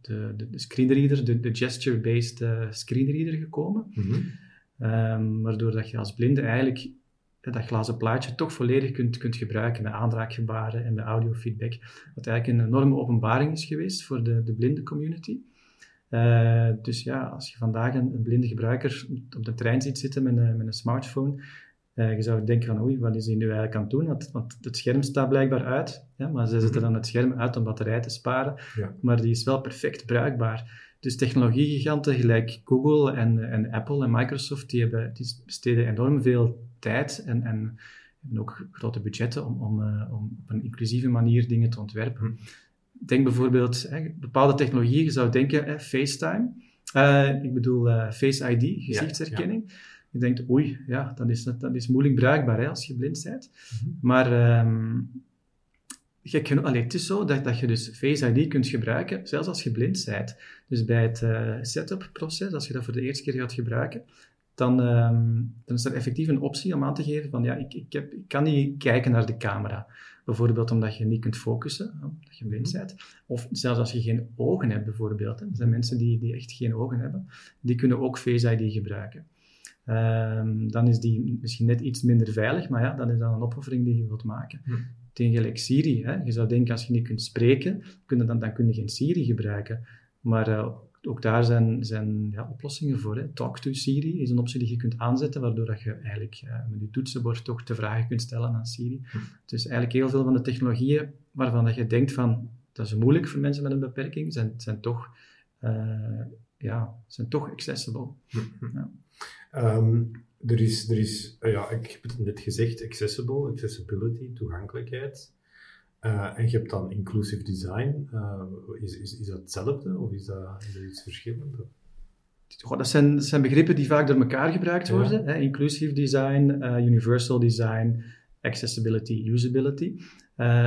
de, 0.00 0.34
de, 0.36 0.50
de 0.50 0.58
screenreader, 0.58 1.24
de, 1.24 1.40
de 1.40 1.54
gesture-based 1.54 2.40
uh, 2.40 2.66
screenreader 2.70 3.34
gekomen. 3.34 3.86
Mm 3.90 4.04
-hmm. 4.76 5.42
waardoor 5.42 5.72
dat 5.72 5.90
je 5.90 5.98
als 5.98 6.14
blinde 6.14 6.40
eigenlijk 6.40 6.90
dat 7.40 7.66
glazen 7.66 7.96
plaatje 7.96 8.34
toch 8.34 8.52
volledig 8.52 8.90
kunt, 8.90 9.16
kunt 9.16 9.36
gebruiken 9.36 9.82
met 9.82 9.92
aanraakgebaren 9.92 10.84
en 10.84 10.94
de 10.94 11.02
audiofeedback. 11.02 11.72
Wat 12.14 12.26
eigenlijk 12.26 12.58
een 12.58 12.66
enorme 12.66 12.96
openbaring 12.96 13.52
is 13.52 13.64
geweest 13.64 14.04
voor 14.04 14.22
de, 14.22 14.42
de 14.42 14.52
blinde 14.52 14.82
community. 14.82 15.38
Uh, 16.10 16.68
dus 16.82 17.02
ja, 17.02 17.22
als 17.22 17.50
je 17.50 17.56
vandaag 17.56 17.94
een, 17.94 18.14
een, 18.14 18.22
blinde 18.22 18.48
gebruiker 18.48 19.06
op 19.36 19.44
de 19.44 19.54
trein 19.54 19.82
ziet 19.82 19.98
zitten 19.98 20.22
met 20.22 20.36
een, 20.36 20.56
met 20.56 20.66
een 20.66 20.72
smartphone, 20.72 21.42
uh, 21.98 22.16
je 22.16 22.22
zou 22.22 22.44
denken 22.44 22.66
van 22.66 22.82
oei, 22.82 22.98
wat 22.98 23.16
is 23.16 23.26
hij 23.26 23.34
nu 23.34 23.44
eigenlijk 23.44 23.74
aan 23.74 23.80
het 23.80 23.90
doen? 23.90 24.06
Want, 24.06 24.30
want 24.32 24.58
het 24.60 24.76
scherm 24.76 25.02
staat 25.02 25.28
blijkbaar 25.28 25.64
uit, 25.64 26.06
ja, 26.16 26.28
maar 26.28 26.48
ze 26.48 26.60
zetten 26.60 26.80
dan 26.80 26.94
het 26.94 27.06
scherm 27.06 27.32
uit 27.32 27.56
om 27.56 27.64
batterij 27.64 28.00
te 28.00 28.10
sparen, 28.10 28.54
ja. 28.76 28.94
maar 29.00 29.20
die 29.20 29.30
is 29.30 29.44
wel 29.44 29.60
perfect 29.60 30.06
bruikbaar. 30.06 30.86
Dus 31.00 31.16
technologiegiganten 31.16 32.14
gelijk 32.14 32.60
Google 32.64 33.12
en, 33.12 33.50
en 33.50 33.70
Apple 33.70 34.04
en 34.04 34.10
Microsoft, 34.10 34.70
die, 34.70 34.80
hebben, 34.80 35.12
die 35.14 35.42
besteden 35.44 35.88
enorm 35.88 36.22
veel 36.22 36.66
tijd 36.78 37.22
en, 37.26 37.42
en 37.42 37.78
hebben 38.20 38.40
ook 38.40 38.68
grote 38.72 39.00
budgetten 39.00 39.46
om, 39.46 39.62
om, 39.62 39.82
eh, 39.82 40.12
om 40.12 40.38
op 40.42 40.50
een 40.50 40.64
inclusieve 40.64 41.08
manier 41.08 41.48
dingen 41.48 41.70
te 41.70 41.80
ontwerpen. 41.80 42.38
Denk 42.92 43.24
bijvoorbeeld, 43.24 43.86
hè, 43.88 44.10
bepaalde 44.20 44.54
technologieën, 44.54 45.04
je 45.04 45.10
zou 45.10 45.30
denken, 45.30 45.64
hè, 45.64 45.80
FaceTime, 45.80 46.52
eh, 46.92 47.42
ik 47.42 47.54
bedoel 47.54 47.90
eh, 47.90 48.10
Face 48.10 48.50
ID, 48.50 48.84
gezichtsherkenning. 48.84 49.72
Je 50.10 50.18
denkt, 50.18 50.50
oei, 50.50 50.78
ja, 50.86 51.12
dat 51.16 51.28
is, 51.28 51.44
dat 51.44 51.74
is 51.74 51.88
moeilijk 51.88 52.14
bruikbaar 52.14 52.60
hè, 52.60 52.68
als 52.68 52.86
je 52.86 52.94
blind 52.94 53.22
bent. 53.24 53.50
Maar 54.00 54.32
ehm, 54.32 55.00
gek 56.22 56.48
genoeg, 56.48 56.64
allee, 56.64 56.82
het 56.82 56.94
is 56.94 57.06
zo 57.06 57.24
dat, 57.24 57.44
dat 57.44 57.58
je 57.58 57.66
dus 57.66 57.88
Face 57.88 58.32
ID 58.32 58.48
kunt 58.48 58.66
gebruiken, 58.66 59.26
zelfs 59.26 59.48
als 59.48 59.62
je 59.62 59.70
blind 59.70 60.04
bent. 60.04 60.36
Dus 60.68 60.84
bij 60.84 61.02
het 61.02 61.22
eh, 61.22 61.56
setup 61.62 62.10
proces, 62.12 62.52
als 62.52 62.66
je 62.66 62.72
dat 62.72 62.84
voor 62.84 62.92
de 62.92 63.02
eerste 63.02 63.22
keer 63.22 63.40
gaat 63.40 63.52
gebruiken, 63.52 64.02
dan, 64.54 64.80
ehm, 64.80 65.42
dan 65.64 65.76
is 65.76 65.84
er 65.84 65.94
effectief 65.94 66.28
een 66.28 66.40
optie 66.40 66.74
om 66.74 66.84
aan 66.84 66.94
te 66.94 67.02
geven 67.02 67.30
van 67.30 67.42
ja, 67.42 67.54
ik, 67.54 67.74
ik, 67.74 67.92
heb, 67.92 68.12
ik 68.12 68.28
kan 68.28 68.42
niet 68.42 68.78
kijken 68.78 69.12
naar 69.12 69.26
de 69.26 69.36
camera. 69.36 69.86
Bijvoorbeeld 70.24 70.70
omdat 70.70 70.96
je 70.96 71.04
niet 71.04 71.20
kunt 71.20 71.36
focussen, 71.36 71.92
omdat 72.02 72.38
je 72.38 72.46
blind 72.46 72.72
bent. 72.72 72.94
Of 73.26 73.48
zelfs 73.50 73.78
als 73.78 73.92
je 73.92 74.02
geen 74.02 74.28
ogen 74.36 74.70
hebt, 74.70 74.84
bijvoorbeeld. 74.84 75.40
Hè. 75.40 75.46
Er 75.46 75.56
zijn 75.56 75.68
mensen 75.68 75.98
die, 75.98 76.18
die 76.18 76.34
echt 76.34 76.52
geen 76.52 76.74
ogen 76.74 76.98
hebben. 76.98 77.28
Die 77.60 77.76
kunnen 77.76 78.00
ook 78.00 78.18
Face 78.18 78.56
ID 78.56 78.72
gebruiken. 78.72 79.26
Ehm, 79.88 80.68
dan 80.68 80.88
is 80.88 81.00
die 81.00 81.38
misschien 81.40 81.66
net 81.66 81.80
iets 81.80 82.02
minder 82.02 82.32
veilig, 82.32 82.68
maar 82.68 82.82
ja, 82.82 82.94
dan 82.94 83.10
is 83.10 83.18
dat 83.18 83.32
een 83.32 83.42
opoffering 83.42 83.84
die 83.84 83.96
je 83.96 84.06
wilt 84.06 84.24
maken. 84.24 84.60
Hm. 84.64 84.72
Tegen 85.12 85.32
gelijk 85.32 85.58
Siri. 85.58 86.04
Hè. 86.04 86.22
Je 86.22 86.32
zou 86.32 86.48
denken, 86.48 86.72
als 86.72 86.86
je 86.86 86.92
niet 86.92 87.06
kunt 87.06 87.22
spreken, 87.22 87.82
kun 88.06 88.18
je 88.18 88.24
dan, 88.24 88.38
dan 88.38 88.52
kun 88.52 88.66
je 88.66 88.74
geen 88.74 88.88
Siri 88.88 89.24
gebruiken. 89.24 89.86
Maar 90.20 90.48
uh, 90.48 90.68
ook 91.02 91.22
daar 91.22 91.44
zijn, 91.44 91.84
zijn 91.84 92.30
ja, 92.30 92.48
oplossingen 92.50 93.00
voor. 93.00 93.16
Hè. 93.16 93.28
Talk 93.28 93.58
to 93.58 93.72
Siri 93.72 94.20
is 94.20 94.30
een 94.30 94.38
optie 94.38 94.58
die 94.58 94.68
je 94.68 94.76
kunt 94.76 94.98
aanzetten, 94.98 95.40
waardoor 95.40 95.66
dat 95.66 95.80
je 95.80 95.92
eigenlijk 95.92 96.42
uh, 96.44 96.50
met 96.70 96.80
je 96.80 96.90
toetsenbord 96.90 97.44
toch 97.44 97.62
de 97.62 97.74
vragen 97.74 98.08
kunt 98.08 98.22
stellen 98.22 98.54
aan 98.54 98.66
Siri. 98.66 99.00
Hm. 99.02 99.18
Dus 99.44 99.66
eigenlijk 99.66 99.92
heel 99.92 100.08
veel 100.08 100.24
van 100.24 100.32
de 100.32 100.40
technologieën 100.40 101.08
waarvan 101.30 101.64
dat 101.64 101.74
je 101.74 101.86
denkt 101.86 102.12
van, 102.12 102.50
dat 102.72 102.86
is 102.86 102.94
moeilijk 102.94 103.28
voor 103.28 103.40
mensen 103.40 103.62
met 103.62 103.72
een 103.72 103.80
beperking, 103.80 104.32
zijn, 104.32 104.52
zijn, 104.56 104.80
toch, 104.80 105.10
uh, 105.60 106.20
ja, 106.58 106.94
zijn 107.06 107.28
toch 107.28 107.50
accessible. 107.50 108.06
Hm. 108.26 108.38
Ja. 108.74 108.90
Um, 109.58 110.10
er 110.46 110.60
is, 110.60 110.90
er 110.90 110.98
is 110.98 111.38
uh, 111.40 111.52
ja, 111.52 111.70
ik 111.70 111.90
heb 111.90 112.02
het 112.02 112.18
net 112.18 112.40
gezegd, 112.40 112.84
accessible, 112.84 113.50
accessibility, 113.50 114.32
toegankelijkheid. 114.32 115.32
Uh, 116.02 116.38
en 116.38 116.50
je 116.50 116.56
hebt 116.56 116.70
dan 116.70 116.92
inclusive 116.92 117.42
design. 117.42 118.08
Uh, 118.14 118.42
is, 118.82 118.98
is, 118.98 119.18
is 119.18 119.26
dat 119.26 119.38
hetzelfde 119.38 119.98
of 119.98 120.12
is 120.12 120.24
dat, 120.24 120.64
is 120.68 120.74
dat 120.74 120.82
iets 120.82 121.02
verschillends? 121.02 121.56
Goh, 122.58 122.78
dat, 122.78 122.88
zijn, 122.88 123.14
dat 123.14 123.24
zijn 123.24 123.42
begrippen 123.42 123.76
die 123.76 123.86
vaak 123.86 124.06
door 124.06 124.20
elkaar 124.20 124.52
gebruikt 124.52 124.88
worden. 124.88 125.24
Ja. 125.24 125.32
Hè? 125.32 125.38
Inclusive 125.38 125.92
design, 125.92 126.62
universal 126.62 127.38
design, 127.38 128.02
accessibility, 128.40 129.22
usability. 129.26 129.94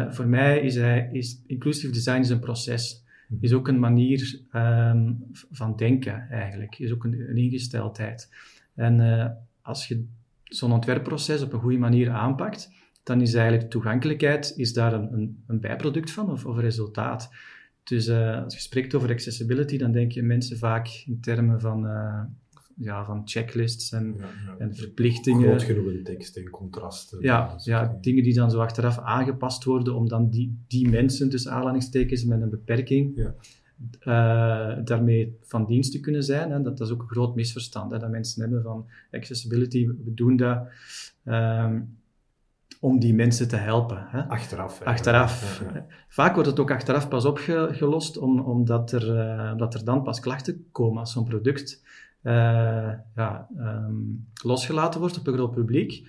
voor 0.10 0.28
mij 0.28 0.62
is, 0.62 0.76
hij, 0.76 1.10
is 1.12 1.42
inclusive 1.48 1.94
design 1.94 2.20
is 2.20 2.30
een 2.30 2.40
proces. 2.40 3.04
Is 3.40 3.54
ook 3.54 3.68
een 3.68 3.80
manier 3.80 4.42
um, 4.56 5.24
van 5.52 5.76
denken 5.76 6.30
eigenlijk. 6.30 6.80
Is 6.80 6.92
ook 6.92 7.04
een, 7.04 7.30
een 7.30 7.38
ingesteldheid. 7.38 8.30
En 8.76 9.38
als 9.62 9.88
je 9.88 10.06
zo'n 10.44 10.72
ontwerpproces 10.72 11.42
op 11.42 11.54
een 11.54 11.60
goede 11.60 11.78
manier 11.78 12.10
aanpakt, 12.10 12.72
dan 13.04 13.22
is 13.22 13.34
eigenlijk 13.34 13.70
toegankelijkheid 13.70 14.54
is 14.56 14.74
daar 14.74 14.94
een, 14.94 15.14
een, 15.14 15.44
een 15.48 15.60
bijproduct 15.60 16.12
van 16.12 16.32
of, 16.32 16.46
of 16.46 16.56
een 16.56 16.62
resultaat. 16.62 17.30
Dus 17.84 18.08
uh, 18.08 18.44
als 18.44 18.54
je 18.54 18.60
spreekt 18.60 18.96
over 18.96 19.10
accessibility, 19.10 19.78
dan 19.78 19.92
denk 19.92 20.12
je 20.12 20.24
mensen 20.24 20.58
vaak 20.58 21.04
in 21.06 21.20
termen 21.22 21.62
van, 21.62 21.86
uh, 21.86 22.22
ja, 22.76 23.06
van 23.06 23.22
checklists 23.26 23.92
en, 23.92 24.16
ja, 24.18 24.24
ja. 24.24 24.56
en 24.58 24.76
verplichtingen. 24.76 25.48
Groot 25.48 25.64
genoeg 25.64 25.92
in 25.92 26.04
tekst 26.04 26.38
en 26.38 26.50
contrasten. 26.50 27.22
Ja, 27.22 27.56
ja, 27.64 27.98
dingen 28.02 28.24
die 28.24 28.34
dan 28.34 28.52
zo 28.52 28.60
achteraf 28.60 29.00
aangepast 29.00 29.64
worden 29.64 29.96
om 29.96 30.08
dan 30.08 30.30
die, 30.30 30.64
die 30.68 30.90
mensen, 30.90 31.30
tussen 31.30 31.52
aanhalingstekens, 31.52 32.26
met 32.26 32.42
een 32.42 32.50
beperking, 32.50 33.12
ja. 33.16 33.36
Uh, 34.00 34.78
daarmee 34.84 35.38
van 35.42 35.66
dienst 35.66 35.92
te 35.92 36.00
kunnen 36.00 36.24
zijn. 36.24 36.52
Hè. 36.52 36.62
Dat, 36.62 36.78
dat, 36.78 36.88
is 36.88 36.94
ook 36.94 37.02
een 37.02 37.08
groot 37.08 37.36
misverstand, 37.36 37.92
hè, 37.92 38.00
dat 38.00 38.10
mensen 38.10 38.42
hebben 38.42 38.64
van 38.64 38.86
accessibility, 39.12 39.88
we 39.88 40.14
doen 40.14 40.36
dat 40.36 40.68
um, 41.26 42.00
om 42.80 43.00
die 43.00 43.14
mensen 43.14 43.48
te 43.48 43.56
helpen. 43.56 44.06
Hè. 44.08 44.22
Achteraf. 44.28 44.80
Hè. 44.80 44.86
Achteraf. 44.86 45.62
Ja, 45.66 45.74
ja. 45.74 45.86
Vaak 46.08 46.34
wordt 46.34 46.50
het 46.50 46.60
ook 46.60 46.72
achteraf 46.72 47.08
pas 47.08 47.26
opgelost, 47.26 48.18
om, 48.18 48.40
omdat, 48.40 48.92
er, 48.92 49.16
uh, 49.16 49.52
omdat 49.52 49.74
er 49.74 49.86
dan 49.86 50.04
pas 50.04 50.20
klachten 50.20 50.66
komen 50.72 51.00
als 51.00 51.12
zo'n 51.12 51.26
product 51.26 51.84
uh, 52.24 52.34
ja, 53.16 53.48
um, 53.58 54.28
losgelaten 54.44 55.00
wordt 55.00 55.18
op 55.18 55.28
een 55.28 55.34
groot 55.34 55.52
publiek. 55.52 56.08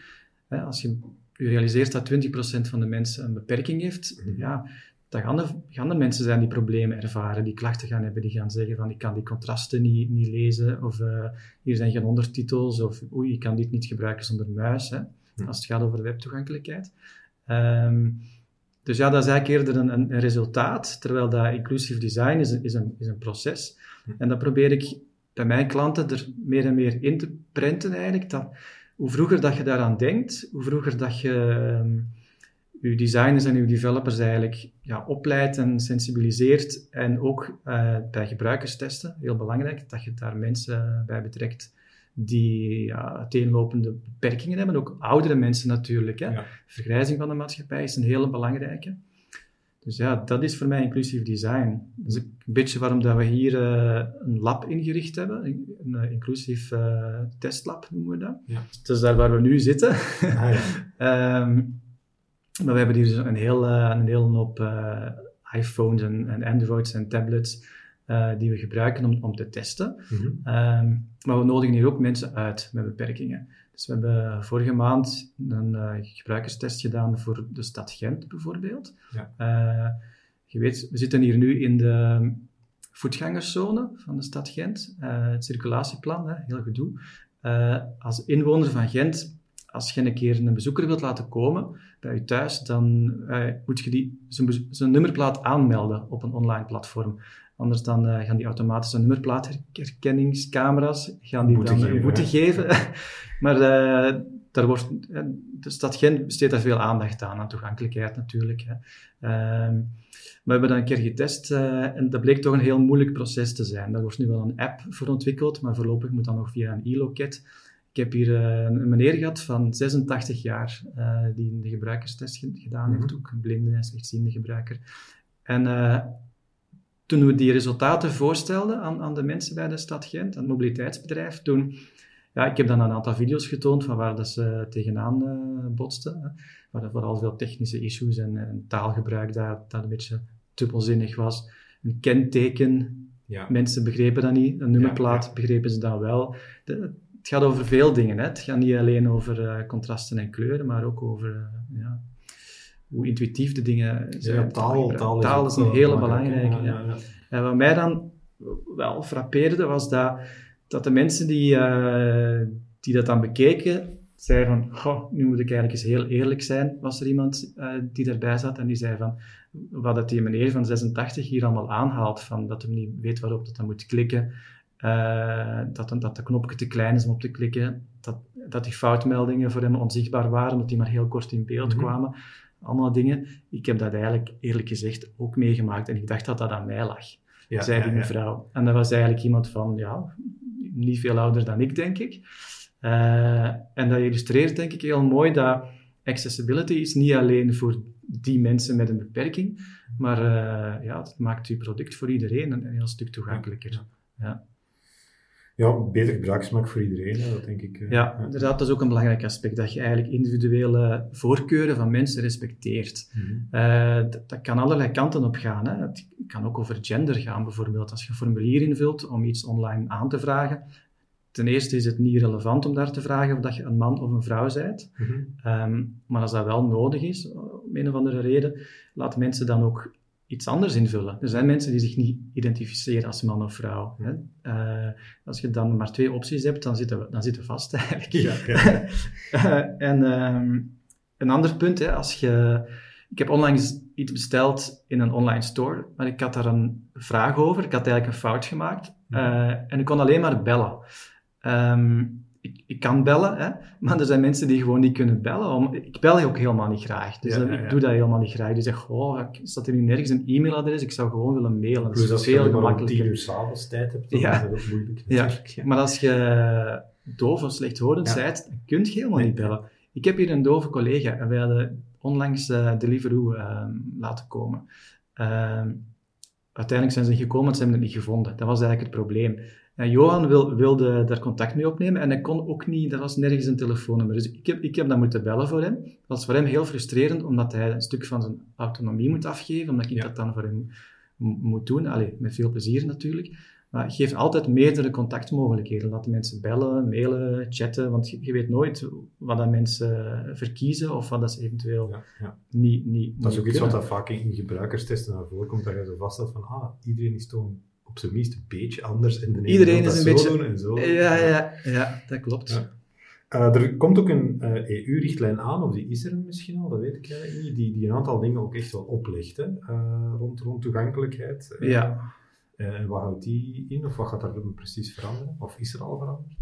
Hè, 0.49 0.63
als 0.63 0.83
je, 0.83 0.99
realiseert 1.33 1.93
dat 1.93 2.13
20% 2.13 2.69
van 2.69 2.81
de 2.81 2.87
mensen 2.87 3.25
een 3.25 3.35
beperking 3.35 3.83
heeft, 3.83 4.23
Mhm. 4.25 4.37
ja, 4.37 4.67
dan 5.13 5.23
gaan 5.23 5.39
er, 5.39 5.55
gaan 5.69 5.99
mensen 5.99 6.25
zijn 6.25 6.39
die 6.39 6.49
problemen 6.49 7.03
ervaren, 7.03 7.45
die 7.45 7.55
klachten 7.55 7.89
gaan 7.89 8.03
hebben, 8.03 8.23
die 8.23 8.31
gaan 8.31 8.51
zeggen 8.51 8.77
van 8.77 8.91
ik 8.91 8.99
kan 8.99 9.15
die 9.15 9.23
contrasten 9.23 9.83
niet, 9.83 10.11
niet 10.11 10.29
lezen, 10.29 10.85
of 10.85 10.99
uh, 10.99 11.25
hier 11.63 11.77
zijn 11.77 11.91
geen 11.91 12.05
ondertitels, 12.05 12.81
of 12.81 13.03
oei, 13.15 13.33
ik 13.33 13.41
kan 13.41 13.57
dit 13.57 13.71
niet 13.71 13.85
gebruiken 13.85 14.25
zonder 14.25 14.49
muis, 14.49 14.91
hè, 14.91 14.99
als 15.47 15.57
het 15.57 15.67
gaat 15.67 15.83
over 15.83 16.03
webtoegankelijkheid. 16.03 16.93
Um, 17.47 18.21
dus 18.83 18.97
ja, 18.97 19.11
dat 19.11 19.23
is 19.23 19.29
eigenlijk 19.31 19.67
eerder 19.67 19.83
een, 19.83 19.93
een, 19.93 20.13
een 20.13 20.21
resultaat, 20.21 21.01
terwijl 21.01 21.29
dat 21.29 21.55
inclusive 21.55 22.01
design 22.01 22.39
is, 22.39 22.61
is, 22.61 22.75
een, 22.75 22.95
is 22.99 23.07
een 23.07 23.19
proces. 23.19 23.79
En 24.19 24.29
dat 24.29 24.39
probeer 24.39 24.73
ik 24.73 24.97
bij 25.33 25.45
mijn 25.45 25.67
klanten 25.67 26.11
er 26.11 26.29
meer 26.45 26.67
en 26.67 26.75
meer 26.75 27.03
in 27.03 27.19
te 27.19 27.37
prenten 27.53 27.93
eigenlijk, 27.93 28.31
dat 28.31 28.49
hoe 28.97 29.11
vroeger 29.11 29.41
dat 29.41 29.57
je 29.57 29.63
daaraan 29.63 29.97
denkt, 29.97 30.49
hoe 30.53 30.63
vroeger 30.63 30.97
dat 30.97 31.21
je... 31.21 31.33
Um, 31.81 32.21
uw 32.83 32.97
designers 32.97 33.45
en 33.45 33.57
uw 33.57 33.67
developers 33.67 34.19
eigenlijk 34.19 34.71
ja, 34.81 35.05
opleidt 35.07 35.59
en 35.59 35.81
sensibiliseert. 35.81 36.89
En 36.91 37.21
ook 37.21 37.59
uh, 37.65 37.97
bij 38.11 38.27
gebruikerstesten, 38.27 39.17
heel 39.21 39.37
belangrijk, 39.37 39.89
dat 39.89 40.05
je 40.05 40.15
daar 40.15 40.37
mensen 40.37 41.05
bij 41.07 41.23
betrekt 41.23 41.75
die 42.15 42.85
ja, 42.85 43.17
uiteenlopende 43.17 43.93
beperkingen 43.93 44.59
hebben. 44.59 44.77
Ook 44.77 44.97
oudere 44.99 45.35
mensen 45.35 45.69
natuurlijk. 45.69 46.19
Hè. 46.19 46.29
Ja. 46.29 46.47
Vergrijzing 46.67 47.19
van 47.19 47.29
de 47.29 47.35
maatschappij 47.35 47.83
is 47.83 47.97
een 47.97 48.03
hele 48.03 48.31
belangrijke. 48.31 48.97
Dus 49.79 49.97
ja, 49.97 50.23
dat 50.25 50.43
is 50.43 50.57
voor 50.57 50.67
mij 50.67 50.83
inclusief 50.83 51.23
design. 51.23 51.93
Dat 51.97 52.13
is 52.13 52.17
een 52.17 52.37
beetje 52.45 52.79
waarom 52.79 53.03
dat 53.03 53.17
we 53.17 53.25
hier 53.25 53.53
uh, 53.53 54.05
een 54.19 54.39
lab 54.39 54.65
ingericht 54.69 55.17
hebben. 55.17 55.45
Een 55.45 55.67
uh, 55.87 56.11
inclusief 56.11 56.71
uh, 56.71 57.21
testlab 57.39 57.89
noemen 57.91 58.11
we 58.11 58.25
dat. 58.25 58.37
Ja. 58.47 58.61
Dus 58.83 59.01
daar 59.01 59.17
waar 59.17 59.35
we 59.35 59.41
nu 59.41 59.59
zitten. 59.59 59.91
Ah, 60.21 61.41
um, 61.43 61.81
maar 62.65 62.73
we 62.73 62.79
hebben 62.79 62.97
hier 62.97 63.05
dus 63.05 63.17
een 63.17 63.37
heel, 63.37 63.69
uh, 63.69 63.91
een 63.95 64.07
hele 64.07 64.19
hoop 64.19 64.61
uh, 64.61 65.09
iPhones 65.53 66.03
en, 66.03 66.29
en, 66.29 66.45
Androids 66.45 66.93
en 66.93 67.09
tablets 67.09 67.65
uh, 68.07 68.39
die 68.39 68.51
we 68.51 68.57
gebruiken 68.57 69.05
om, 69.05 69.19
om 69.21 69.35
te 69.35 69.49
testen. 69.49 70.05
Mm 70.09 70.19
-hmm. 70.19 70.55
um, 70.55 71.09
maar 71.27 71.39
we 71.39 71.45
nodigen 71.45 71.75
hier 71.75 71.87
ook 71.87 71.99
mensen 71.99 72.35
uit 72.35 72.71
met 72.73 72.85
beperkingen. 72.85 73.49
Dus 73.73 73.87
we 73.87 73.93
hebben 73.93 74.45
vorige 74.45 74.73
maand 74.73 75.35
een 75.49 75.73
uh, 75.73 75.95
gebruikerstest 76.03 76.81
gedaan 76.81 77.19
voor 77.19 77.47
de 77.53 77.63
stad 77.63 77.91
Gent 77.91 78.29
bijvoorbeeld. 78.29 78.95
Ja. 79.11 79.33
Uh, 79.39 79.91
je 80.47 80.59
weet, 80.59 80.89
we 80.91 80.99
zitten 80.99 81.21
hier 81.21 81.37
nu 81.37 81.61
in 81.61 81.77
de 81.77 82.33
voetgangerszone 82.91 83.91
van 83.95 84.17
de 84.17 84.23
stad 84.23 84.49
Gent. 84.49 84.97
Het 84.99 85.45
circulatieplan, 85.45 86.29
hè, 86.29 86.35
heel 86.47 86.63
gedoe. 86.63 87.01
als 87.99 88.25
inwoner 88.25 88.71
van 88.71 88.89
Gent 88.89 89.41
als 89.67 89.93
je 89.93 90.01
een 90.01 90.15
keer 90.15 90.37
een 90.37 90.55
bezoeker 90.55 90.87
wilt 90.87 91.01
laten 91.01 91.29
komen 91.29 91.81
bij 92.03 92.15
je 92.15 92.25
thuis, 92.25 92.61
dan 92.61 93.15
uh, 93.29 93.47
moet 93.67 93.81
je 93.81 93.91
die, 93.91 94.27
zijn, 94.29 94.67
zijn, 94.71 94.91
nummerplaat 94.91 95.43
aanmelden 95.43 96.11
op 96.11 96.23
een 96.23 96.33
online 96.33 96.65
platform. 96.65 97.19
Anders 97.57 97.83
dan 97.83 98.07
uh, 98.07 98.21
gaan 98.21 98.37
die 98.37 98.47
automatisch 98.47 98.93
een 98.93 99.01
nummerplaatherkenningscamera's 99.01 101.17
gaan 101.21 101.47
die 101.47 101.57
boete 101.57 101.73
dan 101.73 101.81
geven, 101.81 102.01
boete 102.01 102.21
hè? 102.21 102.27
geven. 102.27 102.67
maar 103.45 103.55
uh, 103.55 104.21
daar 104.51 104.67
wordt, 104.67 104.89
de 105.61 105.71
stad 105.71 105.97
Gent 105.97 106.27
besteedt 106.27 106.53
daar 106.53 106.61
veel 106.61 106.79
aandacht 106.79 107.23
aan, 107.23 107.39
aan 107.39 107.49
toegankelijkheid 107.49 108.17
natuurlijk. 108.17 108.65
Hè. 108.67 108.75
Ehm, 109.29 109.81
we 110.43 110.53
hebben 110.53 110.69
dat 110.69 110.79
een 110.79 110.85
keer 110.85 110.97
getest 110.97 111.51
uh, 111.51 111.97
en 111.97 112.11
dat 112.11 112.21
bleek 112.21 112.43
toch 112.43 112.53
een 112.53 112.61
heel 112.61 112.79
moeilijk 112.79 113.13
proces 113.13 113.55
te 113.55 113.65
zijn. 113.65 113.93
Daar 113.93 114.03
wordt 114.03 114.19
nu 114.19 114.27
wel 114.27 114.43
een 114.43 114.57
app 114.57 114.81
voor 114.89 115.09
ontwikkeld, 115.09 115.61
maar 115.61 115.75
voorlopig 115.75 116.11
moet 116.11 116.25
dat 116.25 116.35
nog 116.35 116.51
via 116.51 116.73
een 116.73 116.85
e-loket. 116.85 117.47
Ik 117.93 117.99
heb 117.99 118.13
hier 118.13 118.29
uh, 118.29 118.63
een 118.63 118.89
meneer 118.89 119.13
gehad 119.15 119.41
van 119.43 119.75
86 119.75 120.43
jaar 120.43 120.83
uh, 120.99 121.25
die 121.35 121.61
de 121.61 121.69
gebruikerstest 121.69 122.37
gedaan 122.55 122.91
Mhm. 122.91 123.01
heeft, 123.01 123.15
ook 123.15 123.31
een 123.33 123.41
blinde 123.41 123.75
en 123.75 123.85
slechtziende 123.85 124.31
gebruiker. 124.31 124.79
En 125.43 125.63
uh, 125.63 125.99
toen 127.07 127.27
we 127.27 127.35
die 127.35 127.53
resultaten 127.53 128.11
voorstelden 128.13 128.81
aan, 128.81 129.01
aan, 129.03 129.15
de 129.15 129.23
mensen 129.23 129.55
bij 129.55 129.69
de 129.69 129.77
stad 129.77 130.05
Gent, 130.05 130.35
aan 130.37 130.43
het 130.43 130.51
mobiliteitsbedrijf, 130.51 131.43
toen, 131.43 131.75
ja, 132.35 132.51
ik 132.51 132.57
heb 132.57 132.67
dan 132.67 132.81
een 132.81 132.91
aantal 132.91 133.15
video's 133.15 133.47
getoond 133.47 133.85
van 133.85 133.97
waar 133.97 134.17
dat 134.17 134.29
ze 134.29 134.67
tegenaan 134.71 135.23
botsten, 135.75 136.21
hè, 136.21 136.29
waar 136.71 136.83
er 136.83 136.91
vooral 136.91 137.19
veel 137.19 137.37
technische 137.37 137.81
issues 137.81 138.17
en, 138.19 138.37
en 138.37 138.65
taalgebruik 138.69 139.33
dat, 139.33 139.71
dat 139.71 139.83
een 139.83 139.89
beetje 139.89 140.21
dubbelzinnig 140.55 141.17
was. 141.17 141.51
Een 141.83 141.99
kenteken, 142.01 142.97
Ja. 143.27 143.47
mensen 143.51 143.85
begrepen 143.85 144.23
dat 144.23 144.33
niet, 144.33 144.61
een 144.61 144.71
nummerplaat 144.71 145.23
Ja, 145.23 145.29
ja. 145.29 145.35
begrepen 145.35 145.71
ze 145.71 145.79
dan 145.81 145.99
wel. 145.99 146.35
De, 146.65 146.91
het 147.23 147.31
gaat 147.31 147.43
over 147.43 147.65
veel 147.67 147.93
dingen. 147.93 148.19
Hè. 148.19 148.25
Het 148.25 148.39
gaat 148.39 148.57
niet 148.57 148.77
alleen 148.77 149.09
over 149.09 149.41
uh, 149.41 149.67
contrasten 149.67 150.19
en 150.19 150.31
kleuren, 150.31 150.67
maar 150.67 150.85
ook 150.85 151.03
over 151.03 151.29
uh, 151.29 151.79
ja, 151.81 152.01
hoe 152.89 153.07
intuïtief 153.07 153.53
de 153.53 153.63
dingen 153.63 154.07
zijn. 154.19 154.37
Ja, 154.37 154.47
taal, 154.47 154.89
taal, 154.89 155.19
is, 155.19 155.25
taal 155.25 155.47
is 155.47 155.57
een 155.57 155.71
hele 155.71 155.99
belangrijke. 155.99 156.63
Ja. 156.63 156.85
En 157.31 157.43
wat 157.43 157.55
mij 157.55 157.75
dan 157.75 158.11
wel 158.77 159.03
frappeerde, 159.03 159.65
was 159.65 159.89
dat, 159.89 160.19
dat 160.69 160.85
de 160.85 160.91
mensen 160.91 161.27
die, 161.27 161.55
uh, 161.55 162.41
die 162.81 162.95
dat 162.95 163.07
dan 163.07 163.21
bekeken, 163.21 163.99
zeiden 164.15 164.49
van, 164.49 164.79
goh, 164.79 165.13
nu 165.13 165.25
moet 165.27 165.41
ik 165.41 165.51
eigenlijk 165.51 165.73
eens 165.73 165.89
heel 165.93 166.07
eerlijk 166.07 166.43
zijn. 166.43 166.79
Was 166.81 167.01
er 167.01 167.07
iemand 167.07 167.55
die 167.93 168.05
daarbij 168.05 168.39
zat 168.39 168.59
en 168.59 168.67
die 168.67 168.77
zei 168.77 168.97
van, 168.97 169.19
wat 169.71 169.95
dat 169.95 170.09
die 170.09 170.23
meneer 170.23 170.51
van 170.51 170.67
86 170.67 171.29
hier 171.29 171.45
allemaal 171.45 171.73
aanhaalt, 171.73 172.21
van 172.21 172.47
dat 172.47 172.63
hij 172.63 172.71
niet 172.71 172.91
weet 173.01 173.21
waarop 173.21 173.47
dat 173.47 173.57
hij 173.57 173.67
moet 173.67 173.87
klikken, 173.87 174.33
uh, 174.85 175.61
dat, 175.73 175.95
dat 175.99 176.17
de 176.17 176.23
knopje 176.23 176.57
te 176.57 176.67
klein 176.67 176.95
is 176.95 177.07
om 177.07 177.13
op 177.13 177.21
te 177.21 177.31
klikken, 177.31 177.87
dat, 178.01 178.17
dat 178.49 178.65
die 178.65 178.73
foutmeldingen 178.73 179.51
voor 179.51 179.63
hem 179.63 179.75
onzichtbaar 179.75 180.31
waren, 180.31 180.59
dat 180.59 180.69
die 180.69 180.79
maar 180.79 180.89
heel 180.89 181.09
kort 181.09 181.33
in 181.33 181.45
beeld 181.45 181.75
mhm. 181.75 181.85
kwamen. 181.85 182.15
Allemaal 182.63 182.93
dingen. 182.93 183.27
Ik 183.51 183.67
heb 183.67 183.79
dat 183.79 183.93
eigenlijk, 183.93 184.33
eerlijk 184.41 184.69
gezegd, 184.69 185.13
ook 185.17 185.37
meegemaakt 185.37 185.89
en 185.89 185.97
ik 185.97 186.07
dacht 186.07 186.25
dat 186.25 186.39
dat 186.39 186.51
aan 186.51 186.67
mij 186.67 186.87
lag, 186.87 187.05
ja, 187.49 187.63
zei 187.63 187.83
die 187.83 187.93
mevrouw. 187.93 188.49
En 188.53 188.65
dat 188.65 188.75
was 188.75 188.91
eigenlijk 188.91 189.23
iemand 189.23 189.49
van, 189.49 189.73
ja, 189.77 190.15
niet 190.75 191.01
veel 191.01 191.19
ouder 191.19 191.45
dan 191.45 191.61
ik, 191.61 191.75
denk 191.75 191.99
ik. 191.99 192.21
Uh, 192.81 193.45
en 193.75 193.89
dat 193.89 193.99
illustreert, 193.99 194.57
denk 194.57 194.73
ik, 194.73 194.83
heel 194.83 195.03
mooi 195.03 195.33
dat 195.33 195.65
accessibility 196.05 196.73
is 196.73 196.95
niet 196.95 197.13
alleen 197.13 197.55
voor 197.55 197.83
die 198.01 198.41
mensen 198.41 198.77
met 198.77 198.89
een 198.89 198.99
beperking, 198.99 199.61
maar 199.99 200.19
uh, 200.19 200.85
ja, 200.85 200.99
het 200.99 201.15
maakt 201.19 201.47
je 201.47 201.57
product 201.57 201.95
voor 201.95 202.11
iedereen 202.11 202.53
een, 202.53 202.67
een 202.67 202.73
heel 202.73 202.87
stuk 202.87 203.09
toegankelijker. 203.09 203.83
Ja. 204.19 204.45
Ja, 205.55 205.81
beter 205.81 206.15
gebruiksmak 206.15 206.69
voor 206.69 206.83
iedereen, 206.83 207.31
dat 207.33 207.45
denk 207.45 207.63
ik. 207.63 207.79
Uh, 207.79 207.91
ja, 207.91 208.19
inderdaad, 208.25 208.59
dat 208.59 208.69
is 208.69 208.75
ook 208.75 208.81
een 208.81 208.89
belangrijk 208.89 209.25
aspect, 209.25 209.57
dat 209.57 209.73
je 209.73 209.81
eigenlijk 209.81 210.13
individuele 210.13 211.09
voorkeuren 211.11 211.77
van 211.77 211.91
mensen 211.91 212.23
respecteert. 212.23 213.13
Mm 213.15 213.51
dat, 214.27 214.41
kan 214.43 214.59
allerlei 214.59 214.91
kanten 214.91 215.25
op 215.25 215.37
gaan. 215.37 215.69
Hè. 215.69 215.83
Het 215.83 216.09
kan 216.27 216.47
ook 216.47 216.59
over 216.59 216.79
gender 216.81 217.15
gaan, 217.15 217.45
bijvoorbeeld. 217.45 217.91
Als 217.91 218.03
je 218.03 218.09
een 218.09 218.15
formulier 218.15 218.63
invult 218.63 219.09
om 219.09 219.25
iets 219.25 219.45
online 219.45 219.89
aan 219.89 220.09
te 220.09 220.19
vragen, 220.19 220.63
ten 221.31 221.49
eerste 221.49 221.77
is 221.77 221.85
het 221.85 221.99
niet 221.99 222.21
relevant 222.21 222.67
om 222.67 222.75
daar 222.75 222.93
te 222.93 223.01
vragen 223.01 223.37
of 223.37 223.43
dat 223.43 223.57
je 223.57 223.63
een 223.63 223.77
man 223.77 224.01
of 224.01 224.11
een 224.11 224.23
vrouw 224.23 224.53
bent. 224.53 224.91
Mhm. 224.97 225.13
Ehm, 225.43 225.85
maar 226.07 226.23
als 226.23 226.33
dat 226.33 226.45
wel 226.45 226.65
nodig 226.65 227.03
is, 227.03 227.33
om 227.33 227.77
een 227.77 227.89
of 227.89 227.95
andere 227.95 228.21
reden, 228.21 228.61
laat 228.95 229.17
mensen 229.17 229.47
dan 229.47 229.63
ook 229.63 229.95
iets 230.33 230.49
anders 230.49 230.75
invullen. 230.75 231.19
Er 231.21 231.29
zijn 231.29 231.47
mensen 231.47 231.71
die 231.71 231.81
zich 231.81 231.97
niet 231.97 232.19
identificeren 232.33 233.07
als 233.07 233.23
man 233.23 233.43
of 233.43 233.55
vrouw. 233.55 233.97
Hè? 233.99 234.13
Uh, 234.87 234.93
als 235.25 235.41
je 235.41 235.51
dan 235.51 235.77
maar 235.77 235.93
twee 235.93 236.13
opties 236.13 236.43
hebt, 236.43 236.63
dan 236.63 236.77
zitten 236.77 236.99
we, 236.99 237.07
dan 237.11 237.23
zitten 237.23 237.43
we 237.43 237.49
vast 237.49 237.75
eigenlijk. 237.75 238.13
Ja, 238.13 238.35
ja. 238.47 238.85
uh, 239.33 239.89
en 239.89 240.03
um, 240.03 240.79
een 241.17 241.31
ander 241.31 241.57
punt, 241.57 241.79
hè, 241.79 241.95
als 241.95 242.21
je... 242.21 242.61
Ik 243.11 243.19
heb 243.19 243.31
onlangs 243.31 243.79
iets 243.95 244.13
besteld 244.13 244.85
in 244.87 245.01
een 245.01 245.13
online 245.13 245.43
store, 245.43 245.87
maar 245.97 246.07
ik 246.07 246.21
had 246.21 246.35
daar 246.35 246.47
een 246.47 246.89
vraag 246.95 247.37
over. 247.37 247.65
Ik 247.65 247.73
had 247.73 247.87
eigenlijk 247.87 248.15
een 248.15 248.21
fout 248.21 248.45
gemaakt. 248.45 248.95
Uh, 249.11 249.49
en 249.49 249.79
ik 249.79 249.85
kon 249.85 250.01
alleen 250.01 250.21
maar 250.21 250.43
bellen. 250.43 250.79
Um, 251.47 252.22
ik, 252.43 252.63
ik, 252.67 252.81
kan 252.81 253.05
bellen, 253.05 253.37
hè, 253.37 253.51
maar 253.81 254.01
er 254.01 254.07
zijn 254.07 254.21
mensen 254.21 254.49
die 254.49 254.61
gewoon 254.61 254.81
niet 254.81 254.93
kunnen 254.93 255.23
bellen. 255.23 255.49
Om, 255.49 255.75
ik 255.75 256.01
bel 256.01 256.21
ook 256.21 256.39
helemaal 256.39 256.69
niet 256.69 256.83
graag. 256.83 257.19
Dus 257.19 257.37
ik 257.37 257.71
doe 257.71 257.81
dat 257.81 257.91
helemaal 257.91 258.19
niet 258.19 258.33
graag. 258.33 258.53
Die 258.53 258.63
zeggen, 258.63 258.95
oh, 258.95 259.21
staat 259.43 259.67
er 259.67 259.75
nu 259.75 259.81
nergens 259.81 260.11
een 260.11 260.23
e-mailadres? 260.27 260.83
Ik 260.83 260.93
zou 260.93 261.11
gewoon 261.11 261.35
willen 261.35 261.61
mailen. 261.61 261.93
Dus 261.93 262.11
als 262.11 262.25
veel 262.25 262.47
je 262.47 262.51
maar 262.53 262.85
tien 262.85 263.07
uur 263.07 263.17
s'avonds 263.17 263.69
tijd 263.69 263.93
hebt, 263.93 264.11
dan 264.11 264.21
ja. 264.21 264.35
is 264.35 264.51
dat 264.51 264.71
moeilijk 264.71 265.05
Ja. 265.07 265.65
Maar 265.65 265.79
als 265.79 266.01
je 266.01 266.83
doof 267.03 267.43
of 267.43 267.53
slechthorend 267.53 268.15
bent, 268.15 268.47
dan 268.49 268.61
kun 268.67 268.85
je 268.85 268.91
helemaal 268.93 269.19
niet 269.19 269.35
bellen. 269.35 269.61
Ik 269.93 270.05
heb 270.05 270.17
hier 270.17 270.31
een 270.31 270.43
dove 270.43 270.69
collega 270.69 271.17
en 271.17 271.29
wij 271.29 271.39
hadden 271.39 271.85
onlangs 272.01 272.49
uh, 272.49 272.79
Deliveroo 272.79 273.35
uh, 273.35 273.65
laten 273.99 274.27
komen. 274.29 274.69
Uh, 275.17 275.63
uiteindelijk 276.53 276.99
zijn 276.99 277.05
ze 277.05 277.17
gekomen, 277.17 277.55
ze 277.55 277.61
hebben 277.63 277.79
het 277.79 277.87
niet 277.87 277.97
gevonden. 277.97 278.37
Dat 278.37 278.47
was 278.47 278.61
eigenlijk 278.61 278.91
het 278.91 279.01
probleem. 279.01 279.39
En 279.75 279.91
Johan 279.91 280.29
wil, 280.29 280.55
wilde 280.55 281.05
daar 281.05 281.19
contact 281.19 281.55
mee 281.55 281.69
opnemen 281.69 282.01
en 282.01 282.11
hij 282.11 282.21
kon 282.21 282.49
ook 282.49 282.67
niet, 282.67 282.93
er 282.93 282.99
was 282.99 283.17
nergens 283.17 283.47
een 283.47 283.57
telefoonnummer. 283.57 284.17
Dus 284.17 284.31
ik 284.31 284.47
heb, 284.47 284.63
ik 284.63 284.77
heb 284.77 284.89
dat 284.89 284.99
moeten 284.99 285.23
bellen 285.23 285.49
voor 285.49 285.63
hem. 285.63 285.75
Dat 285.75 285.93
was 286.07 286.25
voor 286.25 286.35
hem 286.35 286.45
heel 286.45 286.65
frustrerend, 286.65 287.23
omdat 287.23 287.53
hij 287.53 287.71
een 287.71 287.83
stuk 287.83 288.07
van 288.07 288.23
zijn 288.23 288.41
autonomie 288.57 289.11
moet 289.11 289.25
afgeven, 289.25 289.71
omdat 289.71 289.91
ik 289.91 290.03
dat 290.03 290.17
dan 290.17 290.33
voor 290.33 290.43
hem 290.43 290.71
moet 291.17 291.67
doen. 291.67 291.87
Allee, 291.87 292.17
met 292.19 292.35
veel 292.35 292.51
plezier 292.51 292.87
natuurlijk. 292.87 293.51
Maar 293.73 293.91
geef 293.91 294.15
altijd 294.15 294.49
meerdere 294.49 294.91
contactmogelijkheden. 294.91 295.89
Laat 295.89 296.05
de 296.05 296.11
mensen 296.11 296.41
bellen, 296.41 296.89
mailen, 296.89 297.47
chatten, 297.49 297.91
want 297.91 298.11
je, 298.11 298.33
weet 298.33 298.49
nooit 298.49 298.89
wat 299.17 299.37
dat 299.37 299.51
mensen 299.51 300.23
verkiezen 300.37 300.97
of 300.97 301.09
wat 301.09 301.21
dat 301.21 301.33
ze 301.33 301.43
eventueel 301.43 301.89
ja, 301.89 302.05
ja. 302.21 302.39
niet, 302.51 302.87
niet 302.87 303.23
Dat 303.23 303.33
is 303.33 303.39
ook 303.39 303.47
iets 303.47 303.59
wat 303.59 303.71
dat 303.71 303.85
vaak 303.85 304.09
in 304.09 304.33
gebruikerstesten 304.33 305.15
naar 305.15 305.27
voren 305.29 305.49
komt, 305.49 305.65
dat 305.65 305.75
je 305.75 305.85
zo 305.85 305.97
vaststelt 305.97 306.33
van, 306.33 306.43
ah, 306.43 306.71
iedereen 306.85 307.15
is 307.15 307.27
toch 307.27 307.51
op 307.85 307.99
zijn 307.99 308.13
minst 308.13 308.33
een 308.33 308.45
beetje 308.49 308.83
anders 308.83 309.21
in 309.21 309.33
de 309.33 309.45
Iedereen 309.45 309.85
is 309.85 309.99
een 309.99 310.05
beetje... 310.05 310.45
en 310.45 310.59
zo. 310.59 310.79
Ja, 310.79 311.17
ja, 311.17 311.53
ja, 311.65 312.03
dat 312.07 312.21
klopt. 312.21 312.51
Ja. 312.51 312.73
Uh, 313.35 313.55
er 313.55 313.77
komt 313.77 313.99
ook 313.99 314.09
een 314.09 314.39
uh, 314.41 314.57
eh, 314.57 314.87
EU-richtlijn 314.87 315.41
aan, 315.41 315.63
of 315.63 315.75
die 315.75 315.89
is 315.89 316.05
er 316.05 316.17
misschien 316.17 316.59
al, 316.59 316.69
dat 316.69 316.81
weet 316.81 316.95
ik 316.95 317.11
eigenlijk 317.11 317.43
niet, 317.43 317.57
die, 317.57 317.73
die 317.73 317.89
een 317.89 317.95
aantal 317.95 318.21
dingen 318.21 318.41
ook 318.41 318.55
echt 318.55 318.73
wel 318.73 318.83
oplegt, 318.83 319.37
hè, 319.37 319.47
uh, 319.47 320.15
rond, 320.19 320.41
rond 320.41 320.63
toegankelijkheid. 320.63 321.57
ja. 321.61 322.13
En 322.57 322.87
wat 322.87 323.01
houdt 323.01 323.23
die 323.23 323.67
in, 323.69 323.87
of 323.87 323.97
wat 323.97 324.09
gaat 324.09 324.21
daar 324.21 324.41
precies 324.55 324.95
veranderen? 324.95 325.37
Of 325.39 325.59
is 325.59 325.75
er 325.75 325.83
al 325.83 325.99
veranderd? 325.99 326.33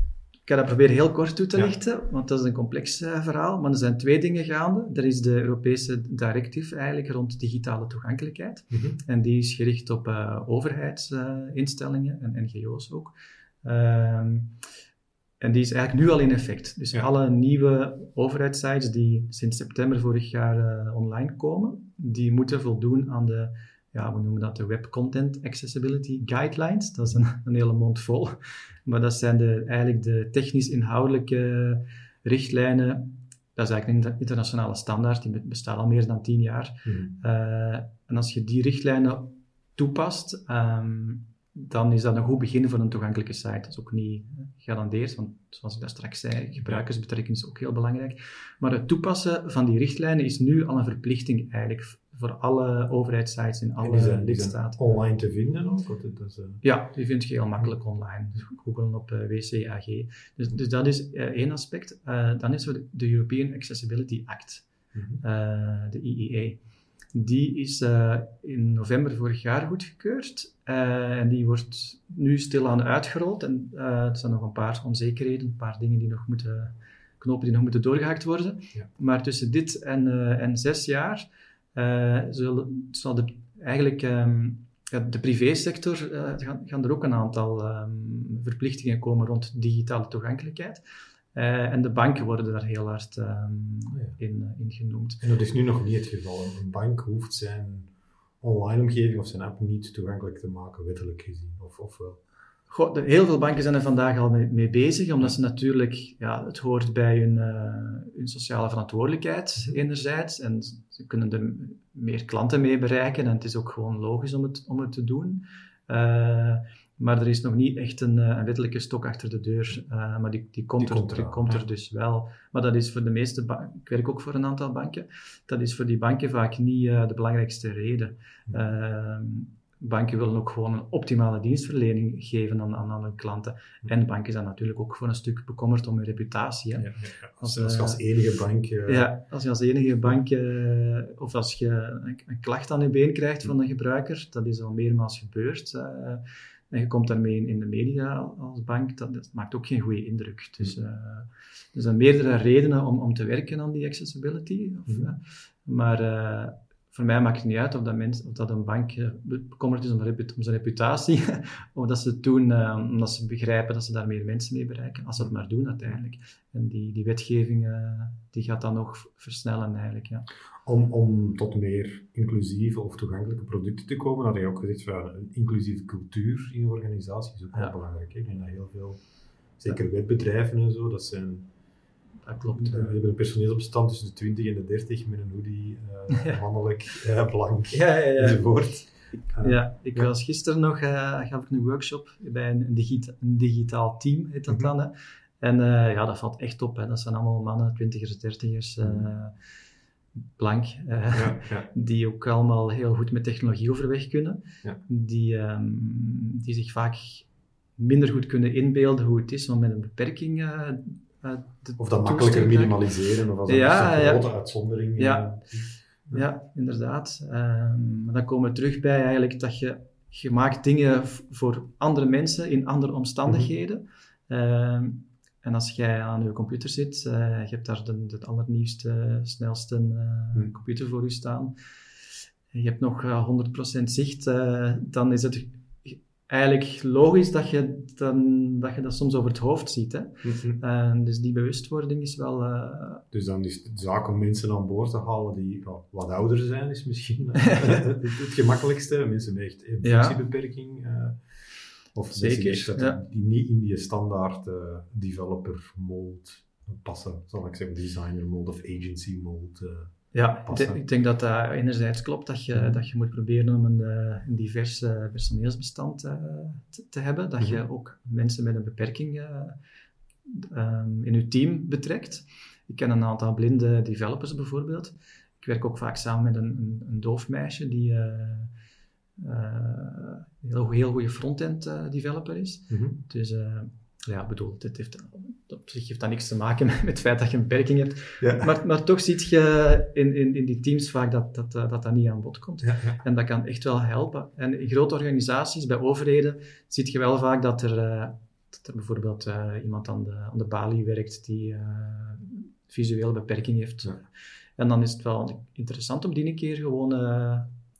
Ga 0.44 0.57
dat 0.57 0.66
proberen 0.66 0.94
heel 0.94 1.12
kort 1.12 1.37
toe 1.37 1.46
te 1.46 1.62
lichten, 1.62 2.00
want 2.11 2.29
dat 2.29 2.40
is 2.40 2.46
een 2.46 2.53
complex 2.53 3.00
uh, 3.00 3.24
verhaal. 3.24 3.61
Maar 3.61 3.70
er 3.70 3.76
zijn 3.76 3.98
twee 3.98 4.20
dingen 4.20 4.44
gaande. 4.44 4.88
Er 4.92 5.05
is 5.05 5.20
de 5.20 5.42
Europese 5.42 6.14
directive 6.14 6.76
eigenlijk 6.76 7.09
rond 7.09 7.40
digitale 7.40 7.87
toegankelijkheid. 7.87 8.64
Mm 8.68 8.79
-hmm. 8.79 8.96
En 9.07 9.22
die 9.22 9.38
is 9.38 9.55
gericht 9.55 9.90
op 9.90 10.09
uh, 10.09 10.42
overheidsinstellingen 10.46 12.18
en 12.22 12.44
NGO's 12.44 12.92
ook. 12.92 13.12
Ehm, 13.62 14.37
en 15.38 15.53
die 15.53 15.62
is 15.62 15.72
eigenlijk 15.72 16.07
nu 16.07 16.12
al 16.12 16.20
in 16.20 16.33
effect. 16.33 16.79
Dus 16.79 16.90
ja. 16.90 17.03
alle 17.03 17.31
nieuwe 17.31 17.98
overheidssites 18.14 18.90
die 18.90 19.26
sinds 19.29 19.57
september 19.57 20.00
vorig 20.00 20.31
jaar 20.31 20.87
uh, 20.87 20.96
online 20.96 21.37
komen, 21.37 21.92
die 21.96 22.33
moeten 22.33 22.61
voldoen 22.61 23.11
aan 23.11 23.26
de 23.26 23.48
ja, 23.92 24.14
we 24.14 24.20
noemen 24.20 24.40
dat 24.40 24.57
de 24.57 24.66
Web 24.66 24.90
Content 24.90 25.42
Accessibility 25.42 26.22
Guidelines. 26.24 26.92
Dat 26.92 27.09
is 27.09 27.14
een, 27.14 27.26
een 27.44 27.55
hele 27.55 27.72
mond 27.72 28.00
vol. 28.00 28.29
Maar 28.85 29.00
dat 29.00 29.14
zijn 29.14 29.38
de, 29.38 29.64
eigenlijk 29.66 30.03
de 30.03 30.29
technisch-inhoudelijke 30.31 31.76
richtlijnen. 32.22 33.18
Dat 33.55 33.68
is 33.68 33.74
eigenlijk 33.74 34.05
een 34.05 34.18
internationale 34.18 34.74
standaard, 34.74 35.22
die 35.22 35.40
bestaat 35.40 35.76
al 35.76 35.87
meer 35.87 36.07
dan 36.07 36.22
tien 36.22 36.40
jaar. 36.40 36.83
Mm. 36.85 37.18
Uh, 37.22 37.74
en 38.07 38.16
als 38.16 38.35
je 38.35 38.44
die 38.44 38.62
richtlijnen 38.62 39.44
toepast, 39.74 40.44
um, 40.50 41.26
dan 41.53 41.92
is 41.92 42.03
dat 42.03 42.16
een 42.16 42.24
goed 42.24 42.38
begin 42.38 42.68
voor 42.68 42.79
een 42.79 42.88
toegankelijke 42.88 43.33
site. 43.33 43.61
Dat 43.61 43.70
is 43.70 43.81
ook 43.81 43.92
niet 43.92 44.24
gegarandeerd, 44.57 45.14
want 45.14 45.31
zoals 45.48 45.74
ik 45.74 45.81
daar 45.81 45.90
straks 45.90 46.20
zei, 46.20 46.53
gebruikersbetrekking 46.53 47.37
is 47.37 47.46
ook 47.46 47.59
heel 47.59 47.72
belangrijk. 47.72 48.22
Maar 48.59 48.72
het 48.72 48.88
toepassen 48.88 49.50
van 49.50 49.64
die 49.64 49.79
richtlijnen 49.79 50.24
is 50.24 50.38
nu 50.38 50.66
al 50.66 50.79
een 50.79 50.85
verplichting 50.85 51.53
eigenlijk 51.53 51.98
voor 52.20 52.33
alle 52.33 52.90
overheidssites 52.90 53.62
in 53.62 53.74
alle 53.74 53.98
zijn, 53.98 54.24
lidstaten. 54.24 54.80
online 54.80 55.16
te 55.16 55.30
vinden 55.30 55.70
ook? 55.70 56.00
Dat 56.18 56.26
is, 56.26 56.38
uh... 56.38 56.44
Ja, 56.61 56.90
die 56.94 57.06
vind 57.06 57.24
je 57.24 57.35
heel 57.35 57.46
makkelijk 57.46 57.87
online. 57.87 58.26
Dus 58.33 58.42
googlen 58.56 58.94
op 58.94 59.11
uh, 59.11 59.22
eh, 59.22 59.28
WCAG. 59.28 59.85
Dus, 60.35 60.48
dus 60.48 60.68
dat 60.68 60.87
is 60.87 61.12
uh, 61.12 61.22
één 61.22 61.50
aspect. 61.50 62.00
dan 62.38 62.54
is 62.54 62.66
er 62.66 62.83
de 62.90 63.12
European 63.12 63.54
Accessibility 63.54 64.22
Act, 64.26 64.66
mm 64.92 65.02
-hmm. 65.02 65.90
de 65.90 66.00
IEA. 66.00 66.54
Die 67.12 67.56
is 67.56 67.80
in 68.40 68.72
november 68.72 69.16
vorig 69.16 69.42
jaar 69.42 69.66
goedgekeurd 69.66 70.54
en 70.64 71.28
die 71.28 71.46
wordt 71.46 72.00
nu 72.06 72.38
stilaan 72.38 72.83
uitgerold. 72.83 73.42
En 73.42 73.68
er 73.74 74.16
zijn 74.16 74.33
nog 74.33 74.42
een 74.42 74.52
paar 74.52 74.83
onzekerheden, 74.85 75.46
een 75.46 75.56
paar 75.56 75.78
dingen 75.78 75.98
die 75.98 76.09
nog 76.09 76.26
moeten, 76.26 76.74
knopen 77.18 77.44
die 77.44 77.52
nog 77.52 77.62
moeten 77.62 77.83
doorgehakt 77.83 78.24
worden. 78.24 78.56
Ja. 78.59 78.88
Maar 78.96 79.22
tussen 79.22 79.50
dit 79.50 79.83
en, 79.83 80.38
en 80.38 80.56
zes 80.56 80.85
jaar 80.85 81.28
zullen, 82.30 82.88
zal 82.90 83.14
de, 83.14 83.35
eigenlijk 83.59 84.02
um, 84.02 84.66
de 85.11 85.20
privésector 85.20 86.12
uh, 86.12 86.33
gaan, 86.37 86.62
gaan, 86.64 86.85
er 86.85 86.92
ook 86.92 87.04
een 87.04 87.14
aantal 87.14 87.68
um, 87.68 88.40
verplichtingen 88.44 88.98
komen 88.98 89.26
rond 89.26 89.62
digitale 89.62 90.09
toegankelijkheid. 90.09 90.83
Uh, 91.35 91.72
en 91.72 91.83
de 91.83 91.90
banken 91.90 92.24
worden 92.24 92.52
daar 92.52 92.64
heel 92.64 92.87
hard 92.87 93.16
um, 93.16 93.26
oh 93.26 93.98
ja. 93.98 94.26
in, 94.26 94.54
in 94.59 94.72
genoemd. 94.72 95.16
En 95.20 95.28
dat 95.28 95.40
is 95.40 95.52
nu 95.52 95.62
nog 95.62 95.85
niet 95.85 95.94
het 95.94 96.06
geval. 96.06 96.44
Een 96.44 96.70
bank 96.70 97.00
hoeft 97.00 97.35
zijn 97.35 97.88
online 98.40 98.83
omgeving 98.83 99.18
of 99.18 99.26
zijn 99.26 99.42
app 99.42 99.61
niet 99.61 99.94
toegankelijk 99.94 100.38
te 100.38 100.48
maken, 100.48 100.85
wettelijk 100.85 101.22
gezien. 101.22 101.54
Of, 101.59 101.78
of 101.78 101.98
wel? 101.98 102.22
Heel 103.04 103.26
veel 103.26 103.38
banken 103.38 103.62
zijn 103.62 103.74
er 103.74 103.83
vandaag 103.83 104.18
al 104.18 104.30
mee, 104.30 104.46
mee 104.46 104.70
bezig, 104.70 105.12
omdat 105.12 105.33
ze 105.33 105.40
natuurlijk, 105.40 106.14
ja, 106.18 106.44
het 106.44 106.59
hoort 106.59 106.92
bij 106.92 107.18
hun, 107.18 107.37
uh, 107.37 108.16
hun 108.16 108.28
sociale 108.28 108.68
verantwoordelijkheid 108.68 109.70
enerzijds, 109.72 110.40
en 110.40 110.62
ze 110.88 111.06
kunnen 111.06 111.33
er 111.33 111.52
meer 111.90 112.24
klanten 112.24 112.61
mee 112.61 112.78
bereiken, 112.78 113.24
en 113.24 113.33
het 113.33 113.44
is 113.44 113.56
ook 113.56 113.68
gewoon 113.68 113.98
logisch 113.98 114.35
om 114.35 114.42
het, 114.42 114.64
om 114.66 114.80
het 114.80 114.92
te 114.92 115.04
doen. 115.04 115.44
Uh, 115.87 116.56
Maar 116.94 117.20
er 117.20 117.28
is 117.28 117.40
nog 117.40 117.54
niet 117.54 117.76
echt 117.76 118.00
een, 118.00 118.16
een 118.18 118.44
wettelijke 118.44 118.78
stok 118.78 119.06
achter 119.06 119.30
de 119.30 119.40
deur. 119.40 119.85
maar 119.88 120.30
die, 120.30 120.48
die 120.50 120.64
komt, 120.64 120.87
die 120.87 120.96
er, 120.96 121.02
komt, 121.02 121.14
die 121.14 121.28
komt 121.28 121.54
er 121.54 121.66
dus 121.66 121.90
wel. 121.90 122.28
Maar 122.52 122.62
dat 122.62 122.74
is 122.74 122.92
voor 122.92 123.04
de 123.04 123.11
meeste 123.11 123.44
banken, 123.44 123.80
ik 123.83 123.88
werk 123.88 124.09
ook 124.09 124.20
voor 124.20 124.35
een 124.35 124.44
aantal 124.44 124.72
banken, 124.72 125.06
dat 125.46 125.61
is 125.61 125.74
voor 125.76 125.87
die 125.87 125.98
banken 125.98 126.30
vaak 126.30 126.59
niet 126.59 126.87
de 126.87 127.14
belangrijkste 127.14 127.72
reden. 127.72 128.16
Ehm, 128.52 129.24
banken 129.83 130.19
willen 130.19 130.37
ook 130.37 130.51
gewoon 130.51 130.73
een 130.73 130.85
optimale 130.90 131.40
dienstverlening 131.40 132.25
geven 132.25 132.61
aan, 132.61 132.77
aan, 132.77 133.03
hun 133.03 133.14
klanten. 133.14 133.55
En 133.87 134.07
banken 134.07 134.33
zijn 134.33 134.45
natuurlijk 134.45 134.81
ook 134.81 134.97
voor 134.97 135.09
een 135.09 135.14
stuk 135.14 135.43
bekommerd 135.47 135.87
om 135.87 135.97
hun 135.97 136.05
reputatie. 136.05 136.75
Hè. 136.75 136.79
Ja, 136.79 136.93
ja, 137.21 137.31
Als, 137.38 137.59
als, 137.59 137.75
je 137.75 137.81
als 137.81 137.97
eh, 137.97 138.07
enige 138.07 138.37
bank... 138.38 138.71
Uh... 138.71 138.88
Ja, 138.88 139.25
als 139.31 139.43
je 139.43 139.49
als 139.49 139.61
enige 139.61 139.97
bank... 139.97 140.31
Uh, 140.31 140.99
of 141.16 141.35
als 141.35 141.55
je 141.55 141.69
een, 141.69 142.21
een, 142.27 142.40
klacht 142.40 142.71
aan 142.71 142.81
je 142.81 142.88
been 142.88 143.12
krijgt 143.12 143.43
van 143.43 143.61
een 143.61 143.69
gebruiker, 143.69 144.27
dat 144.31 144.47
is 144.47 144.62
al 144.62 144.73
meermaals 144.73 145.19
gebeurd, 145.19 145.75
en 146.69 146.81
je 146.81 146.87
komt 146.87 147.09
daarmee 147.09 147.47
in, 147.47 147.61
de 147.61 147.66
media 147.66 148.14
als 148.38 148.64
bank, 148.64 148.99
dat, 148.99 149.14
dat, 149.14 149.31
maakt 149.33 149.55
ook 149.55 149.66
geen 149.66 149.81
goede 149.81 150.07
indruk. 150.07 150.49
Dus 150.57 150.77
uh, 150.77 150.85
er 151.75 151.83
zijn 151.83 151.97
meerdere 151.97 152.37
redenen 152.37 152.87
om, 152.87 152.99
om 152.99 153.14
te 153.14 153.25
werken 153.25 153.61
aan 153.61 153.73
die 153.73 153.87
accessibility. 153.87 154.71
Of, 154.79 154.95
mm 154.95 155.05
-hmm. 155.05 155.19
maar 155.62 156.01
voor 156.90 157.05
mij 157.05 157.20
maakt 157.20 157.37
het 157.37 157.46
niet 157.46 157.57
uit 157.57 157.74
of 157.74 157.83
dat, 157.83 158.24
of 158.26 158.33
dat 158.33 158.50
een 158.50 158.64
bank 158.64 158.92
eh, 158.92 159.09
bekommerd 159.22 159.85
is 159.85 159.90
om, 159.90 160.00
om 160.00 160.42
zijn 160.42 160.57
reputatie, 160.57 161.22
of 161.74 161.87
dat 161.87 161.98
ze 161.98 162.09
het 162.09 162.22
doen 162.22 162.50
uh, 162.50 162.87
omdat 162.90 163.11
ze 163.11 163.26
begrijpen 163.26 163.74
dat 163.74 163.85
ze 163.85 163.92
daar 163.92 164.07
meer 164.07 164.24
mensen 164.24 164.57
mee 164.57 164.66
bereiken, 164.66 165.07
als 165.07 165.16
ze 165.16 165.22
het 165.22 165.33
maar 165.33 165.48
doen 165.48 165.68
uiteindelijk. 165.68 166.38
En 166.50 166.68
die, 166.68 166.92
die 166.92 167.05
wetgeving 167.05 167.66
uh, 167.66 168.03
die 168.31 168.42
gaat 168.42 168.61
dan 168.61 168.74
nog 168.74 169.07
versnellen 169.14 169.74
eigenlijk. 169.74 170.07
Ja. 170.07 170.24
Om, 170.64 170.92
om 170.92 171.37
tot 171.37 171.55
meer 171.55 172.03
inclusieve 172.12 172.81
of 172.81 172.96
toegankelijke 172.96 173.44
producten 173.44 173.87
te 173.87 173.96
komen, 173.96 174.26
had 174.26 174.37
je 174.37 174.46
ook 174.46 174.59
gezegd 174.59 174.83
van 174.83 175.09
een 175.09 175.29
inclusieve 175.33 175.85
cultuur 175.85 176.50
in 176.53 176.61
je 176.61 176.70
organisatie 176.70 177.35
is 177.35 177.44
ook 177.44 177.57
wel 177.57 177.70
belangrijk. 177.70 178.14
Ik 178.14 178.26
denk 178.26 178.38
dat 178.38 178.48
heel 178.48 178.68
veel, 178.72 178.98
zeker 179.57 179.90
wetbedrijven 179.90 180.59
en 180.59 180.72
zo, 180.72 180.88
dat 180.88 181.05
zijn 181.05 181.38
dat 182.24 182.38
klopt. 182.38 182.70
We 182.70 182.76
hebben 182.76 183.09
een 183.09 183.14
personeelsbestand 183.14 183.88
tussen 183.88 184.09
de 184.09 184.14
20 184.14 184.46
en 184.46 184.54
de 184.54 184.64
30 184.64 185.06
met 185.06 185.20
een 185.20 185.30
hoodie, 185.30 185.78
uh, 186.26 186.40
mannelijk, 186.40 187.04
uh, 187.06 187.26
blank, 187.26 187.66
ja, 187.66 187.96
ja, 187.96 188.04
ja. 188.04 188.20
enzovoort. 188.20 188.92
ja, 189.46 189.78
ik 189.83 189.96
was 189.96 190.24
gisteren 190.24 190.61
nog, 190.61 190.80
uh, 190.80 191.26
gaf 191.26 191.42
ik 191.42 191.50
een 191.50 191.62
workshop 191.62 192.16
bij 192.18 192.50
een, 192.50 192.74
digita 192.74 193.12
een 193.20 193.37
digitaal 193.37 193.98
team, 193.98 194.28
heet 194.30 194.44
dat 194.44 194.59
mm 194.59 194.64
-hmm. 194.64 194.76
dan. 194.76 194.87
Hè. 194.87 194.98
En 195.38 195.56
ja, 195.92 196.04
dat 196.04 196.18
valt 196.18 196.40
echt 196.40 196.62
op. 196.62 196.76
Hè. 196.76 196.87
Dat 196.87 197.00
zijn 197.00 197.14
allemaal 197.14 197.42
mannen, 197.42 197.74
twintigers, 197.74 198.18
dertigers, 198.18 198.80
blank, 200.37 200.64
ja. 200.87 201.70
die 201.74 202.06
ook 202.06 202.26
allemaal 202.26 202.70
heel 202.70 202.94
goed 202.94 203.12
met 203.12 203.24
technologie 203.24 203.70
overweg 203.70 204.09
kunnen. 204.09 204.42
Die, 204.87 205.37
um, 205.37 205.78
die 206.42 206.54
zich 206.54 206.72
vaak 206.72 206.96
minder 207.74 208.09
goed 208.09 208.26
kunnen 208.26 208.54
inbeelden 208.54 209.04
hoe 209.04 209.20
het 209.20 209.33
is 209.33 209.48
om 209.48 209.59
met 209.59 209.70
een 209.70 209.80
beperking 209.80 210.50
of 211.76 211.88
dat 211.88 212.04
makkelijker 212.04 212.46
minimaliseren, 212.46 213.30
of 213.30 213.38
als 213.38 213.50
ja, 213.50 214.00
een 214.00 214.09
grote 214.09 214.37
uitzondering. 214.37 214.98
Ja, 214.98 215.38
ja. 216.11 216.18
ja 216.18 216.42
inderdaad. 216.54 217.26
Um, 217.30 218.12
dan 218.12 218.24
komen 218.24 218.48
we 218.50 218.56
terug 218.56 218.80
bij 218.80 219.02
eigenlijk 219.02 219.40
dat 219.40 219.59
je, 219.59 219.76
je 220.09 220.30
maakt 220.30 220.64
dingen 220.64 221.02
voor 221.30 221.66
andere 221.76 222.06
mensen 222.06 222.50
in 222.50 222.66
andere 222.66 222.92
omstandigheden. 222.92 223.80
Mm 223.80 223.88
um, 224.38 225.09
en 225.40 225.54
als 225.54 225.70
jij 225.70 226.02
aan 226.02 226.22
je 226.22 226.33
computer 226.33 226.68
zit, 226.68 227.04
uh, 227.06 227.12
je 227.48 227.54
hebt 227.54 227.66
daar 227.66 227.85
de, 227.85 228.06
de 228.06 228.26
allernieuwste, 228.26 229.20
snelste 229.22 229.74
uh, 229.74 230.42
mm. 230.42 230.52
computer 230.52 230.88
voor 230.88 231.02
je 231.02 231.11
staan, 231.11 231.54
je 232.48 232.62
hebt 232.62 232.80
nog 232.80 233.02
100% 233.78 233.83
zicht, 233.85 234.24
dan 234.80 235.12
is 235.12 235.22
het 235.22 235.46
eigenlijk 236.31 236.83
logisch 236.83 237.31
dat 237.31 237.51
je, 237.51 237.83
dan, 237.95 238.49
dat 238.61 238.75
je 238.75 238.81
dat 238.81 238.95
soms 238.95 239.14
over 239.14 239.31
het 239.31 239.38
hoofd 239.38 239.71
ziet. 239.71 239.93
Hè? 239.93 240.01
Mm 240.01 241.05
dus 241.05 241.21
die 241.21 241.33
bewustwording 241.33 242.03
is 242.03 242.16
wel... 242.16 242.45
Uh... 242.45 242.97
Dus 243.09 243.25
dan 243.25 243.45
is 243.45 243.55
het 243.55 243.81
zaak 243.81 244.09
om 244.09 244.19
mensen 244.19 244.51
aan 244.51 244.66
boord 244.66 244.90
te 244.90 244.99
halen 244.99 245.35
die 245.35 245.64
wat 245.90 246.09
ouder 246.09 246.38
zijn, 246.38 246.71
is 246.71 246.85
misschien 246.85 247.29
het, 247.33 248.09
gemakkelijkste. 248.09 249.07
Mensen 249.07 249.35
met 249.35 249.43
echt 249.43 249.64
functiebeperking. 249.83 250.85
Uh, 250.85 251.09
of 251.95 252.12
Zeker, 252.12 252.64
dat 252.66 252.81
ja. 252.81 253.07
die 253.11 253.25
niet 253.25 253.49
in 253.49 253.61
die 253.61 253.77
standaard 253.77 254.47
uh, 254.47 254.55
developer 254.93 255.73
mold 255.77 256.45
passen, 256.83 257.23
zal 257.27 257.47
ik 257.47 257.57
zeggen, 257.57 257.77
designer 257.77 258.27
mold 258.27 258.49
of 258.49 258.59
agency 258.64 259.21
mold. 259.23 259.62
Ja, 260.12 260.44
ik 260.75 260.88
denk 260.88 261.05
dat 261.05 261.20
dat 261.20 261.51
enerzijds 261.51 262.03
klopt, 262.03 262.27
dat 262.27 262.44
je, 262.44 262.55
mhm. 262.55 262.73
dat 262.73 262.88
je 262.88 262.96
moet 262.96 263.11
proberen 263.11 263.55
om 263.55 263.64
een, 263.64 263.81
eh, 263.81 264.27
een 264.27 264.37
divers 264.37 264.83
uh, 264.83 265.11
personeelsbestand 265.11 266.05
uh, 266.05 266.14
te, 266.68 266.88
te, 266.88 267.01
hebben. 267.01 267.31
Dat 267.31 267.49
je 267.49 267.57
mhm. 267.57 267.73
ook 267.73 267.99
mensen 268.03 268.44
met 268.44 268.55
een 268.55 268.64
beperking 268.64 269.20
um, 270.53 271.05
in 271.05 271.12
je 271.12 271.29
team 271.29 271.68
betrekt. 271.68 272.25
Ik 272.66 272.77
ken 272.77 272.90
een 272.90 273.05
aantal 273.05 273.35
blinde 273.35 273.83
developers 273.83 274.35
bijvoorbeeld. 274.35 274.94
Ik 275.38 275.46
werk 275.46 275.64
ook 275.64 275.79
vaak 275.79 275.96
samen 275.96 276.25
met 276.25 276.37
een, 276.37 276.57
een, 276.59 276.83
een 276.88 277.01
doof 277.01 277.29
meisje 277.29 277.68
die 277.68 277.92
een 277.92 278.49
heel, 280.46 280.70
heel 280.70 280.92
goede 280.92 281.11
front-end 281.11 281.70
developer 281.90 282.37
is. 282.37 282.64
Mm 282.68 282.79
-hmm. 282.79 283.05
Dus 283.07 283.35
ja, 284.07 284.27
bedoel, 284.27 284.59
dit 284.59 284.77
heeft, 284.77 284.97
op 285.49 285.71
zich 285.71 285.89
heeft 285.89 286.01
dat 286.01 286.09
niks 286.09 286.29
te 286.29 286.37
maken 286.37 286.67
met, 286.67 286.81
het 286.85 287.01
feit 287.01 287.19
dat 287.19 287.31
je 287.31 287.37
een 287.37 287.47
beperking 287.49 287.79
hebt. 287.79 288.17
Ja. 288.21 288.45
Maar, 288.45 288.67
maar 288.67 288.85
toch 288.85 289.01
ziet 289.01 289.29
je 289.29 289.91
in, 289.93 290.15
in, 290.15 290.35
in 290.35 290.45
die 290.45 290.61
teams 290.61 290.91
vaak 290.91 291.11
dat 291.11 291.35
dat, 291.35 291.53
dat, 291.53 291.83
dat, 291.83 291.93
niet 291.93 292.09
aan 292.09 292.23
bod 292.23 292.39
komt. 292.39 292.61
Ja, 292.61 292.77
ja. 292.85 293.01
En 293.05 293.15
dat 293.15 293.25
kan 293.25 293.47
echt 293.47 293.65
wel 293.65 293.81
helpen. 293.81 294.29
En 294.37 294.61
in 294.61 294.69
grote 294.69 294.95
organisaties, 294.95 295.67
bij 295.67 295.79
overheden, 295.79 296.41
zie 296.69 296.93
je 296.93 296.99
wel 296.99 297.19
vaak 297.19 297.43
dat 297.43 297.63
er, 297.63 297.79
uh, 297.79 298.09
dat 298.51 298.67
er 298.67 298.75
bijvoorbeeld 298.75 299.27
uh, 299.27 299.53
iemand 299.63 299.89
aan 299.89 300.05
de, 300.05 300.15
aan 300.15 300.39
de 300.39 300.45
balie 300.45 300.85
werkt 300.85 301.25
die 301.25 301.53
uh, 301.53 301.61
visuele 302.67 303.13
beperking 303.13 303.59
heeft. 303.59 303.95
En 304.57 304.69
dan 304.69 304.83
is 304.83 304.93
het 304.93 305.03
wel 305.03 305.47
interessant 305.53 306.05
om 306.05 306.15
die 306.15 306.27
een 306.27 306.35
keer 306.35 306.57
gewoon 306.57 306.93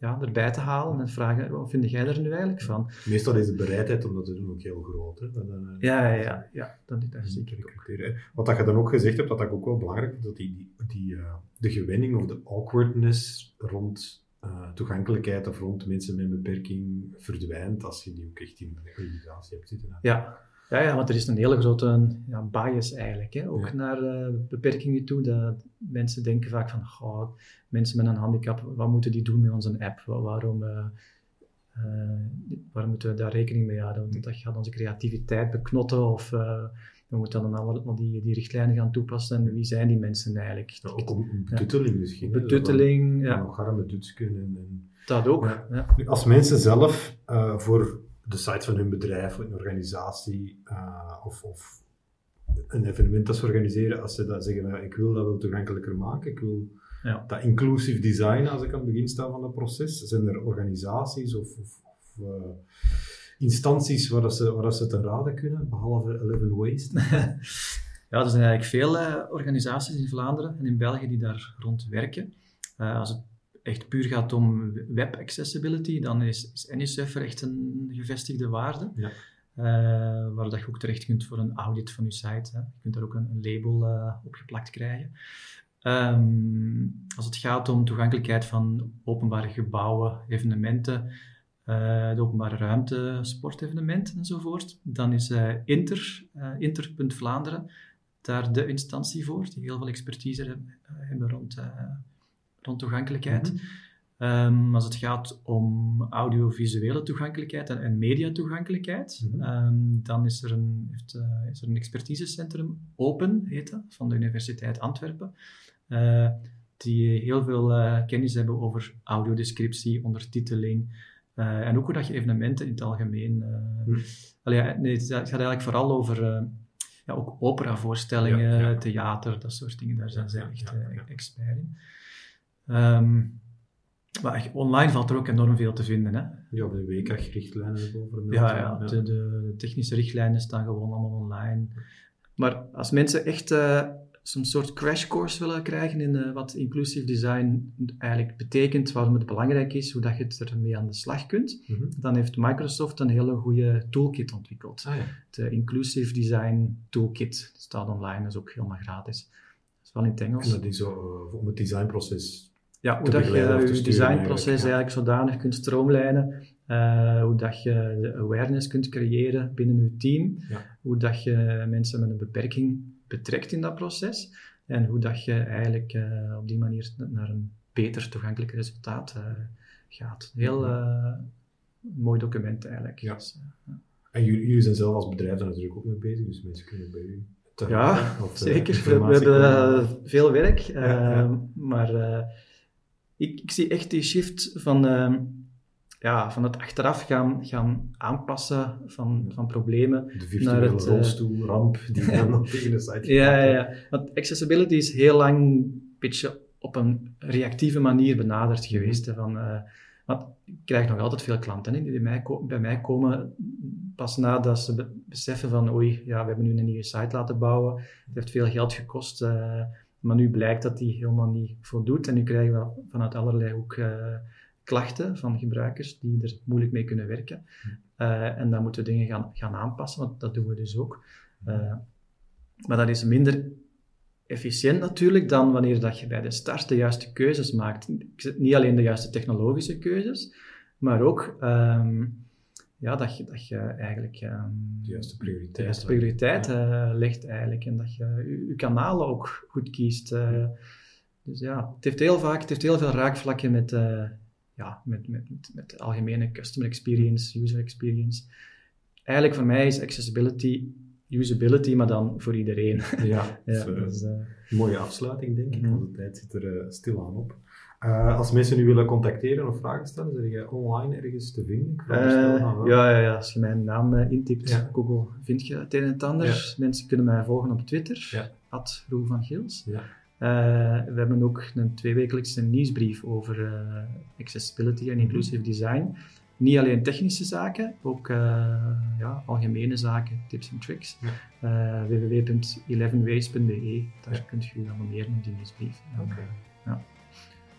ja, 0.01 0.19
erbij 0.21 0.51
te 0.51 0.61
halen 0.61 1.01
en 1.01 1.09
vragen, 1.09 1.51
wat 1.51 1.71
vind 1.71 1.91
jij 1.91 2.07
er 2.07 2.21
nu 2.21 2.31
eigenlijk 2.31 2.63
van? 2.63 2.91
Meestal 3.05 3.37
is 3.37 3.47
de 3.47 3.55
bereidheid 3.55 4.05
om 4.05 4.15
dat 4.15 4.25
te 4.25 4.35
doen 4.35 4.51
ook 4.51 4.63
heel 4.63 4.83
groot. 4.83 5.19
Hè? 5.19 5.33
Dat, 5.33 5.45
uh, 5.45 5.55
ja, 5.79 6.15
ja, 6.15 6.23
ja, 6.23 6.49
ja, 6.53 6.79
dat 6.87 7.05
is 7.23 7.33
zeker 7.33 8.31
Wat 8.35 8.47
dat 8.47 8.57
je 8.57 8.65
dan 8.65 8.77
ook 8.77 8.89
gezegd 8.89 9.17
hebt, 9.17 9.29
dat 9.29 9.41
ik 9.41 9.53
ook 9.53 9.65
wel 9.65 9.77
belangrijk 9.77 10.13
vind, 10.13 10.25
dat 10.25 10.37
die, 10.37 10.55
die, 10.55 10.87
die 10.87 11.15
uh, 11.15 11.35
de 11.59 11.71
gewenning 11.71 12.17
of 12.17 12.27
de 12.27 12.41
awkwardness 12.45 13.55
rond 13.59 14.29
uh, 14.45 14.73
toegankelijkheid 14.73 15.47
of 15.47 15.59
rond 15.59 15.87
mensen 15.87 16.17
met 16.17 16.25
een 16.25 16.43
beperking 16.43 17.15
verdwijnt 17.17 17.85
als 17.85 18.05
je 18.05 18.13
die 18.13 18.27
ook 18.29 18.39
echt 18.39 18.61
in 18.61 18.73
de 18.75 18.91
organisatie 18.91 19.57
hebt 19.57 19.69
zitten. 19.69 19.89
Hè? 19.91 19.99
Ja, 20.03 20.39
ja, 20.71 20.83
ja, 20.83 20.97
want 20.97 21.09
er 21.09 21.15
is 21.15 21.27
een 21.27 21.37
hele 21.37 21.61
grote 21.61 22.17
ja, 22.27 22.43
bias 22.43 22.93
eigenlijk, 22.93 23.35
hè? 23.35 23.51
ook 23.51 23.73
naar 23.73 24.03
uh, 24.03 24.27
beperkingen 24.49 25.05
toe. 25.05 25.23
Dat 25.23 25.65
mensen 25.77 26.23
denken 26.23 26.51
vaak 26.51 26.71
van, 26.71 26.85
goh, 26.85 27.31
mensen 27.69 27.97
met 27.97 28.07
een 28.07 28.21
handicap, 28.21 28.63
wat 28.77 28.89
moeten 28.89 29.13
die 29.13 29.23
doen 29.23 29.41
met 29.41 29.51
onze 29.51 29.77
app? 29.79 30.03
Waarom, 30.07 30.63
uh, 30.63 30.85
uh, 31.77 31.85
waarom 32.73 32.91
moeten 32.91 33.11
we 33.11 33.15
daar 33.15 33.33
rekening 33.33 33.67
mee 33.67 33.81
houden? 33.81 34.03
Want 34.03 34.25
dat 34.25 34.37
gaat 34.37 34.57
onze 34.57 34.71
creativiteit 34.71 35.51
beknotten 35.51 36.07
of 36.07 36.31
we 36.31 37.17
moeten 37.17 37.43
dan 37.43 37.55
al 37.55 37.95
die, 37.95 38.23
die 38.23 38.35
richtlijnen 38.35 38.77
gaan 38.77 38.93
toepassen. 38.93 39.47
En 39.47 39.55
wie 39.55 39.65
zijn 39.65 39.89
die 39.89 39.99
mensen 39.99 40.37
eigenlijk? 40.37 40.71
Ja, 40.71 40.91
ook 40.91 41.25
betutteling 41.45 41.97
misschien. 41.99 42.31
Betutteling, 42.31 43.23
ja. 43.23 43.43
Nog 43.43 43.59
arme 43.59 43.87
duts 43.87 44.15
kunnen. 44.15 44.43
En, 44.43 44.91
dat 45.07 45.29
ook, 45.29 45.45
ja. 45.71 45.87
Als 46.05 46.25
mensen 46.25 46.59
zelf 46.59 47.17
voor 47.57 48.01
de 48.31 48.37
site 48.37 48.65
van 48.65 48.77
hun 48.77 48.89
bedrijf, 48.89 49.39
een 49.39 49.55
organisatie 49.55 50.63
uh, 50.65 51.21
of, 51.25 51.43
of, 51.43 51.83
een 52.67 52.85
evenement 52.85 53.27
dat 53.27 53.37
ze 53.37 53.47
organiseren, 53.47 54.03
als 54.03 54.15
ze 54.15 54.25
dat 54.25 54.45
zeggen, 54.45 54.85
ik 54.85 54.95
wil 54.95 55.13
dat 55.13 55.25
wel 55.25 55.39
toegankelijker 55.39 55.97
maken, 55.97 56.31
ik 56.31 56.39
wil 56.39 56.69
ja. 57.03 57.25
dat 57.27 57.43
inclusive 57.43 58.01
design 58.01 58.47
als 58.47 58.63
ik 58.63 58.73
aan 58.73 58.81
het 58.81 58.89
begin 58.89 59.09
sta 59.09 59.31
van 59.31 59.43
het 59.43 59.55
proces, 59.55 59.99
zijn 59.99 60.27
er 60.27 60.41
organisaties 60.41 61.35
of, 61.35 61.49
of, 61.59 61.81
of 61.83 62.25
uh, 62.25 62.27
instanties 63.39 64.09
waar, 64.09 64.23
dat 64.23 64.37
ze, 64.37 64.53
waar 64.53 64.63
dat 64.63 64.77
ze 64.77 64.87
te 64.87 65.01
raden 65.01 65.35
kunnen, 65.35 65.69
behalve 65.69 66.21
Eleven 66.23 66.57
Waste? 66.57 67.01
ja, 68.11 68.21
er 68.21 68.31
zijn 68.31 68.43
eigenlijk 68.43 68.65
veel 68.65 68.97
uh, 68.97 69.17
organisaties 69.31 69.97
in 69.97 70.09
Vlaanderen 70.09 70.59
en 70.59 70.67
in 70.67 70.77
België 70.77 71.09
die 71.09 71.19
daar 71.19 71.55
rond 71.59 71.87
werken. 71.89 72.33
als 72.77 73.09
het 73.09 73.30
echt 73.63 73.89
puur 73.89 74.05
gaat 74.05 74.33
om 74.33 74.73
web 74.89 75.17
accessibility, 75.17 76.01
dan 76.01 76.23
is, 76.23 76.53
is 76.53 76.73
NSF 76.77 77.15
echt 77.15 77.43
een 77.43 77.89
gevestigde 77.93 78.49
waarde. 78.49 78.93
Ja. 78.95 79.11
Uh, 79.57 80.35
waar 80.35 80.51
dat 80.51 80.61
je 80.61 80.69
ook 80.69 80.79
terecht 80.79 81.05
kunt 81.05 81.27
voor 81.27 81.39
een 81.39 81.57
audit 81.57 81.91
van 81.93 82.05
je 82.05 82.13
site. 82.13 82.51
Hè. 82.53 82.59
Je 82.59 82.81
kunt 82.83 82.95
daar 82.95 83.03
ook 83.03 83.15
een, 83.15 83.29
een 83.31 83.53
label 83.53 83.89
uh, 83.89 84.15
op 84.25 84.35
geplakt 84.35 84.71
krijgen. 84.71 85.13
Um, 85.83 87.05
als 87.17 87.27
het 87.27 87.37
gaat 87.37 87.69
om 87.69 87.85
toegankelijkheid 87.85 88.45
van 88.45 88.93
openbare 89.05 89.49
gebouwen, 89.49 90.21
evenementen, 90.29 91.05
uh, 91.67 92.15
de 92.15 92.21
openbare 92.23 92.57
ruimte, 92.57 93.19
sportevenementen 93.23 94.19
enzovoort, 94.19 94.79
dan 94.83 95.13
is 95.13 95.31
Inter, 95.65 96.27
Inter.Vlaanderen 96.59 97.71
daar 98.21 98.53
de 98.53 98.67
instantie 98.67 99.25
voor, 99.25 99.45
die 99.45 99.63
heel 99.63 99.79
veel 99.79 99.89
expertise 99.89 100.45
hebben, 100.45 100.75
hebben 100.83 101.31
rond 101.31 101.57
rond 102.63 102.79
toegankelijkheid. 102.79 103.53
Mhm. 103.53 103.63
Ehm, 104.19 104.75
als 104.75 104.85
het 104.85 104.95
gaat 104.95 105.41
om 105.45 106.03
audiovisuele 106.11 107.03
toegankelijkheid 107.03 107.71
en, 107.71 107.83
en 107.83 107.99
mediatoegankelijkheid, 107.99 109.29
Mhm. 109.33 109.43
ehm, 109.43 110.03
dan 110.03 110.25
is 110.25 110.43
er, 110.43 110.53
een, 110.53 110.89
heeft, 110.91 111.15
eh, 111.15 111.51
is 111.51 111.63
er 111.63 111.69
een 111.69 111.77
expertisecentrum, 111.77 112.79
Open 112.97 113.43
heet 113.45 113.71
dat, 113.71 113.83
van 113.89 114.09
de 114.09 114.15
Universiteit 114.15 114.81
Antwerpen, 114.81 115.35
eh, 115.87 116.29
die 116.77 117.21
heel 117.21 117.43
veel 117.45 117.73
eh, 117.73 118.07
kennis 118.07 118.35
hebben 118.35 118.61
over 118.61 118.95
audiodescriptie, 119.05 120.05
ondertiteling 120.05 121.09
en 121.35 121.79
ook 121.79 121.85
hoe 121.85 121.95
dat 121.95 122.07
je 122.07 122.15
evenementen 122.15 122.67
in 122.67 122.73
het 122.73 122.81
algemeen... 122.83 123.37
Mhm. 123.87 124.01
Allee, 124.43 124.63
nee, 124.63 124.93
het 124.93 125.07
gaat 125.09 125.31
eigenlijk 125.31 125.63
vooral 125.63 125.93
over 125.93 126.25
eh, 126.25 126.43
ja, 127.07 127.15
ook 127.15 127.37
operavoorstellingen, 127.41 128.61
Ja, 128.61 128.71
ja. 128.71 128.79
theater, 128.79 129.41
dat 129.41 129.53
soort 129.53 129.79
dingen. 129.79 129.97
Daar 129.97 130.11
zijn 130.11 130.31
ze 130.31 130.41
echt 130.41 130.73
expert 131.09 131.57
in. 131.57 131.77
Ehm, 132.67 133.23
maar 134.23 134.35
echt, 134.35 134.53
online 134.55 134.93
valt 134.93 135.11
er 135.11 135.17
ook 135.17 135.29
enorm 135.29 135.57
veel 135.57 135.73
te 135.73 135.83
vinden. 135.85 136.15
Hè? 136.15 136.21
Ja, 136.51 136.69
de 136.69 136.85
WCAG-richtlijnen 136.87 137.95
over 138.03 138.33
Ja, 138.33 138.57
ja, 138.57 138.75
de, 138.87 139.03
de, 139.03 139.03
de 139.03 139.55
technische 139.57 139.95
richtlijnen 139.95 140.41
staan 140.41 140.65
gewoon 140.65 140.93
allemaal 140.93 141.19
online. 141.21 141.67
Maar 142.35 142.55
als 142.55 142.91
mensen 142.91 143.25
echt 143.25 143.51
eh, 143.51 143.89
zo'n 144.23 144.45
soort 144.45 144.73
crash 144.73 145.07
course 145.07 145.39
willen 145.45 145.63
krijgen 145.63 146.01
in 146.01 146.17
eh, 146.17 146.33
wat 146.33 146.55
inclusive 146.55 147.07
design 147.07 147.75
eigenlijk 147.99 148.37
betekent, 148.37 148.93
waarom 148.93 149.15
het 149.15 149.27
belangrijk 149.27 149.73
is, 149.73 149.93
hoe 149.93 150.03
dat 150.03 150.17
je 150.17 150.23
het 150.25 150.41
ermee 150.51 150.77
aan 150.77 150.87
de 150.87 150.95
slag 150.95 151.27
kunt, 151.27 151.63
Mhm. 151.67 151.85
dan 151.97 152.17
heeft 152.17 152.37
Microsoft 152.37 153.01
een 153.01 153.09
hele 153.09 153.35
goede 153.37 153.87
toolkit 153.91 154.33
ontwikkeld. 154.33 154.85
Ah 154.89 154.97
ja. 154.97 155.03
De 155.31 155.51
Inclusive 155.51 156.13
Design 156.13 156.79
Toolkit 156.91 157.51
die 157.53 157.61
staat 157.61 157.89
online, 157.89 158.19
dat 158.23 158.33
is 158.33 158.39
ook 158.39 158.53
helemaal 158.53 158.77
gratis. 158.79 159.29
Dat 159.31 159.87
is 159.87 159.93
wel 159.93 160.05
in 160.05 160.11
het 160.11 160.21
Engels. 160.21 160.47
En 160.47 160.51
dat 160.61 160.65
is 160.65 160.81
eh, 160.81 161.35
om 161.35 161.47
het 161.47 161.57
designproces. 161.57 162.50
Ja, 162.81 163.01
hoe 163.01 163.11
dat 163.11 163.27
je 163.27 163.33
je 163.33 163.83
designproces 163.83 164.61
eigenlijk, 164.63 164.91
zodanig 164.91 165.37
kunt 165.37 165.55
stroomlijnen, 165.55 166.43
eh, 166.67 167.23
hoe 167.23 167.37
dat 167.37 167.63
je 167.63 167.99
de 168.01 168.15
awareness 168.15 168.67
kunt 168.67 168.89
creëren 168.89 169.55
binnen 169.55 169.77
je 169.83 169.97
team, 169.97 170.37
Ja. 170.49 170.61
hoe 170.81 170.97
dat 170.97 171.23
je 171.23 171.65
mensen 171.69 172.01
met 172.01 172.11
een 172.11 172.19
beperking 172.19 172.81
betrekt 173.07 173.53
in 173.53 173.61
dat 173.61 173.75
proces 173.75 174.33
en 174.67 174.87
hoe 174.87 174.99
dat 174.99 175.25
je 175.25 175.33
eigenlijk 175.35 175.93
eh, 175.93 176.37
op 176.39 176.49
die 176.49 176.59
manier 176.59 176.91
naar 177.11 177.31
een 177.31 177.53
beter 177.73 178.09
toegankelijk 178.09 178.53
resultaat 178.53 179.15
eh, 179.17 179.23
gaat. 179.89 180.33
Heel 180.37 180.67
mooi 181.81 182.19
document 182.19 182.65
eigenlijk. 182.65 182.99
Ja. 182.99 183.15
Dus, 183.15 183.39
eh, 183.67 183.75
En 184.11 184.25
jullie, 184.25 184.47
jullie 184.47 184.63
zijn 184.63 184.75
zelf 184.75 184.95
als 184.95 185.09
bedrijf 185.09 185.39
daar 185.39 185.49
natuurlijk 185.49 185.77
ook 185.77 185.85
mee 185.85 185.97
bezig, 185.97 186.27
dus 186.27 186.43
mensen 186.43 186.67
kunnen 186.67 186.91
bij 186.91 187.01
u 187.01 187.25
te 187.55 187.69
Ja, 187.69 188.17
zeker. 188.35 188.75
We, 188.85 188.99
we 188.99 189.13
hebben 189.15 189.89
veel 190.05 190.33
werk, 190.33 190.59
Ja, 190.59 191.11
ja. 191.11 191.41
maar 191.55 192.25
ik, 193.29 193.41
ik 193.41 193.51
zie 193.51 193.69
echt 193.69 193.91
die 193.91 194.03
shift 194.03 194.51
van, 194.55 194.87
ehm, 194.87 195.19
ja, 196.01 196.31
van 196.31 196.43
het 196.43 196.59
achteraf 196.59 197.03
gaan, 197.03 197.47
gaan 197.47 197.91
aanpassen 197.97 198.79
van, 198.87 199.25
van 199.35 199.47
problemen. 199.47 200.07
de 200.07 200.13
naar 200.19 200.27
virtuele 200.29 200.69
het, 200.75 200.87
eh, 200.87 200.93
rolstoelramp 200.93 201.79
die 201.93 202.05
dan 202.17 202.35
op 202.35 202.47
tegen 202.47 202.71
de 202.71 202.81
site 202.81 203.13
Ja, 203.13 203.25
gaat. 203.25 203.35
ja, 203.45 203.51
ja. 203.53 203.69
Want 203.91 204.15
accessibility 204.15 204.75
is 204.75 204.93
heel 204.93 205.17
lang 205.17 205.39
een 205.39 205.95
beetje 205.99 206.41
op 206.59 206.77
een 206.77 207.15
reactieve 207.19 207.81
manier 207.81 208.17
benaderd 208.17 208.67
geweest. 208.67 209.07
hè, 209.07 209.15
Van, 209.15 209.39
eh, 209.39 209.59
want 210.07 210.25
ik 210.45 210.55
krijg 210.65 210.89
nog 210.89 210.99
altijd 210.99 211.23
veel 211.23 211.39
klanten 211.39 211.75
hè, 211.75 211.83
die 211.83 211.91
bij 211.93 212.01
mij, 212.01 212.23
bij 212.47 212.61
mij 212.61 212.81
komen 212.81 213.35
pas 213.97 214.17
nadat 214.17 214.59
ze 214.61 214.75
be- 214.75 214.91
beseffen 215.07 215.51
van 215.51 215.73
oei, 215.73 216.03
ja, 216.07 216.21
we 216.23 216.27
hebben 216.29 216.47
nu 216.47 216.59
een 216.59 216.65
nieuwe 216.65 216.83
site 216.83 217.17
laten 217.17 217.39
bouwen. 217.39 217.75
Het 217.77 218.15
heeft 218.15 218.31
veel 218.31 218.47
geld 218.51 218.73
gekost, 218.73 219.23
eh, 219.23 219.61
maar 220.01 220.17
nu 220.17 220.31
blijkt 220.31 220.63
dat 220.63 220.79
die 220.79 220.95
helemaal 220.95 221.31
niet 221.31 221.57
voldoet. 221.61 222.09
En 222.09 222.15
nu 222.15 222.23
krijgen 222.23 222.53
we 222.53 222.83
vanuit 222.91 223.15
allerlei 223.15 223.55
ook 223.55 223.73
eh, 223.73 224.15
klachten 224.65 225.17
van 225.17 225.39
gebruikers 225.39 225.99
die 225.99 226.23
er 226.23 226.39
moeilijk 226.45 226.73
mee 226.73 226.85
kunnen 226.85 227.07
werken. 227.07 227.45
Eh, 227.97 228.39
en 228.39 228.51
dan 228.51 228.63
moeten 228.63 228.85
we 228.85 228.91
dingen 228.91 229.07
gaan, 229.07 229.31
gaan 229.33 229.55
aanpassen, 229.55 230.01
want 230.01 230.21
dat 230.21 230.35
doen 230.35 230.47
we 230.47 230.55
dus 230.55 230.79
ook. 230.79 231.05
Eh, 231.45 231.75
maar 232.67 232.77
dat 232.77 232.89
is 232.89 233.05
minder 233.05 233.45
efficiënt 234.27 234.81
natuurlijk 234.81 235.29
dan 235.29 235.53
wanneer 235.53 235.81
dat 235.81 236.01
je 236.01 236.07
bij 236.07 236.21
de 236.21 236.31
start 236.31 236.69
de 236.69 236.77
juiste 236.77 237.13
keuzes 237.13 237.53
maakt. 237.53 237.89
Niet 238.39 238.55
alleen 238.55 238.77
de 238.77 238.83
juiste 238.83 239.11
technologische 239.11 239.79
keuzes, 239.79 240.35
maar 240.79 241.01
ook 241.01 241.37
ehm, 241.41 242.07
ja, 242.81 242.97
dat, 242.97 243.17
je, 243.17 243.25
dat 243.25 243.49
je 243.49 243.57
eigenlijk 243.59 244.17
ehm, 244.17 244.51
De 244.83 244.91
juiste 244.91 245.13
de 245.17 245.25
prioriteit. 245.25 245.57
juiste 245.65 245.87
prioriteit 245.87 246.49
eh, 246.49 246.91
legt 246.95 247.27
eigenlijk 247.27 247.65
en 247.65 247.77
dat 247.77 247.97
je 247.97 248.05
je, 248.49 248.55
kanalen 248.57 249.07
ook 249.07 249.45
goed 249.49 249.71
kiest. 249.71 250.13
eh. 250.13 250.47
dus 251.23 251.41
ja, 251.41 251.73
het 251.75 251.85
heeft 251.85 251.99
heel 251.99 252.19
vaak, 252.19 252.41
het 252.41 252.49
heeft 252.49 252.63
heel 252.63 252.79
veel 252.79 252.91
raakvlakken 252.91 253.51
met, 253.51 253.73
eh, 253.73 254.05
ja, 254.55 254.83
met, 254.85 255.09
met, 255.09 255.31
met, 255.31 255.51
met 255.55 255.71
de 255.71 255.79
algemene 255.79 256.31
customer 256.33 256.69
experience, 256.69 257.43
user 257.43 257.59
experience. 257.61 258.23
Eigenlijk 259.03 259.39
voor 259.39 259.47
mij 259.49 259.67
is 259.67 259.81
accessibility 259.81 260.69
usability, 261.09 261.75
maar 261.75 261.87
dan 261.87 262.15
voor 262.21 262.37
iedereen. 262.37 262.81
Ja, 263.03 263.41
ja, 263.45 263.65
dus, 263.65 264.05
mooie 264.51 264.77
afsluiting 264.77 265.37
denk 265.37 265.55
ik, 265.55 265.61
Mhm. 265.61 265.71
want 265.71 265.81
de 265.83 265.91
tijd 265.97 266.19
zit 266.19 266.35
er 266.35 266.59
eh, 266.61 266.71
stilaan 266.71 267.17
op. 267.17 267.37
Eh, 267.81 268.19
als 268.19 268.33
mensen 268.33 268.57
nu 268.57 268.65
willen 268.67 268.87
contacteren 268.87 269.49
of 269.49 269.59
vragen 269.59 269.87
stellen, 269.87 270.13
zijn 270.15 270.29
jij 270.29 270.47
online 270.47 270.97
ergens 270.97 271.33
te 271.33 271.45
vinden? 271.45 271.73
Ik 271.73 271.83
Eh, 271.89 272.67
ja, 272.67 272.91
ja, 272.91 272.99
ja, 272.99 273.15
als 273.15 273.33
je 273.33 273.41
mijn 273.41 273.65
naam 273.65 273.95
eh, 273.95 274.11
intypt 274.11 274.49
Ja. 274.49 274.69
Google, 274.73 275.05
vind 275.23 275.47
je 275.47 275.57
het 275.59 275.75
een 275.75 275.83
en 275.83 275.89
het 275.93 276.03
ander. 276.03 276.55
Mensen 276.59 276.89
kunnen 276.89 277.07
mij 277.07 277.25
volgen 277.25 277.51
op 277.51 277.61
Twitter, 277.67 278.31
at 278.49 278.85
Roel 278.89 279.07
van 279.07 279.23
Gils. 279.25 279.65
Ja. 279.67 279.83
We 280.87 280.93
hebben 280.97 281.23
ook 281.23 281.45
een 281.55 281.75
tweewekelijkse 281.75 282.43
nieuwsbrief 282.43 283.05
over 283.05 283.53
accessibility 284.19 284.83
Mhm. 284.83 284.93
en 284.93 284.99
inclusive 284.99 285.43
design. 285.43 285.95
Niet 286.37 286.59
alleen 286.59 286.83
technische 286.83 287.25
zaken, 287.25 287.75
ook 287.83 288.09
ja, 288.99 289.23
algemene 289.27 289.77
zaken, 289.77 290.21
tips 290.29 290.51
en 290.51 290.59
tricks. 290.59 290.99
Ja. 291.01 291.09
Eh, 291.41 291.87
www.11ways.be, 291.89 293.85
daar 294.11 294.25
kunt 294.29 294.45
je 294.47 294.63
je 294.63 294.71
abonneren 294.71 295.15
op 295.17 295.25
die 295.25 295.33
nieuwsbrief. 295.35 295.83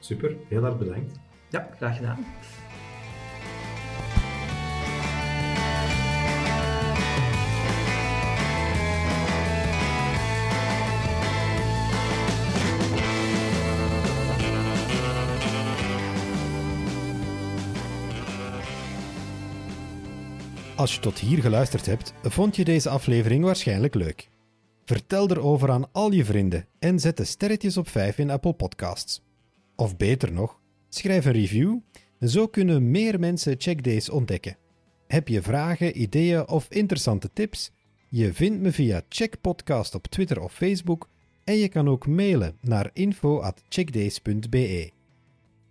Super, 0.01 0.35
heel 0.47 0.65
erg 0.65 0.77
bedankt. 0.77 1.19
ja, 1.49 1.69
graag 1.77 1.95
gedaan. 1.95 2.25
Als 20.75 20.95
je 20.95 20.99
tot 20.99 21.19
hier 21.19 21.41
geluisterd 21.41 21.85
hebt, 21.85 22.13
vond 22.23 22.55
je 22.55 22.63
deze 22.63 22.89
aflevering 22.89 23.43
waarschijnlijk 23.43 23.95
leuk. 23.95 24.29
Vertel 24.85 25.29
erover 25.29 25.71
aan 25.71 25.91
al 25.91 26.11
je 26.11 26.25
vrienden 26.25 26.65
en 26.79 26.99
zet 26.99 27.17
de 27.17 27.23
sterretjes 27.23 27.77
op 27.77 27.87
5 27.89 28.17
in 28.17 28.29
Apple 28.29 28.53
Podcasts. 28.53 29.21
Of 29.81 29.97
beter 29.97 30.31
nog, 30.31 30.59
schrijf 30.89 31.25
een 31.25 31.31
review, 31.31 31.77
zo 32.19 32.47
kunnen 32.47 32.91
meer 32.91 33.19
mensen 33.19 33.55
Checkdays 33.57 34.09
ontdekken. 34.09 34.57
Heb 35.07 35.27
je 35.27 35.41
vragen, 35.41 36.01
ideeën 36.01 36.47
of 36.47 36.65
interessante 36.69 37.29
tips? 37.33 37.71
Je 38.09 38.33
vindt 38.33 38.61
me 38.61 38.71
via 38.71 39.01
Checkpodcast 39.09 39.95
op 39.95 40.07
Twitter 40.07 40.41
of 40.41 40.53
Facebook 40.53 41.09
en 41.43 41.55
je 41.55 41.69
kan 41.69 41.89
ook 41.89 42.07
mailen 42.07 42.57
naar 42.61 42.89
info@checkdays.be. 42.93 44.91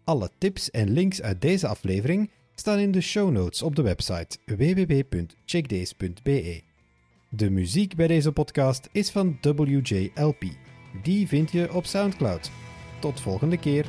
Alle 0.05 0.31
tips 0.39 0.71
en 0.71 0.91
links 0.91 1.23
uit 1.23 1.41
deze 1.41 1.67
aflevering 1.67 2.31
staan 2.55 2.79
in 2.79 2.93
de 2.93 3.01
show 3.01 3.31
notes 3.31 3.63
op 3.63 3.77
de 3.77 3.83
website 3.83 4.39
www.checkdays.be. 4.47 6.63
De 7.29 7.51
muziek 7.51 7.97
bij 7.97 8.07
deze 8.07 8.33
podcast 8.33 8.89
is 8.93 9.11
van 9.11 9.39
WJLP. 9.41 10.43
Die 11.03 11.29
vind 11.29 11.53
je 11.53 11.75
op 11.75 11.87
SoundCloud. 11.87 12.51
Tot 13.01 13.21
volgende 13.21 13.57
keer. 13.57 13.87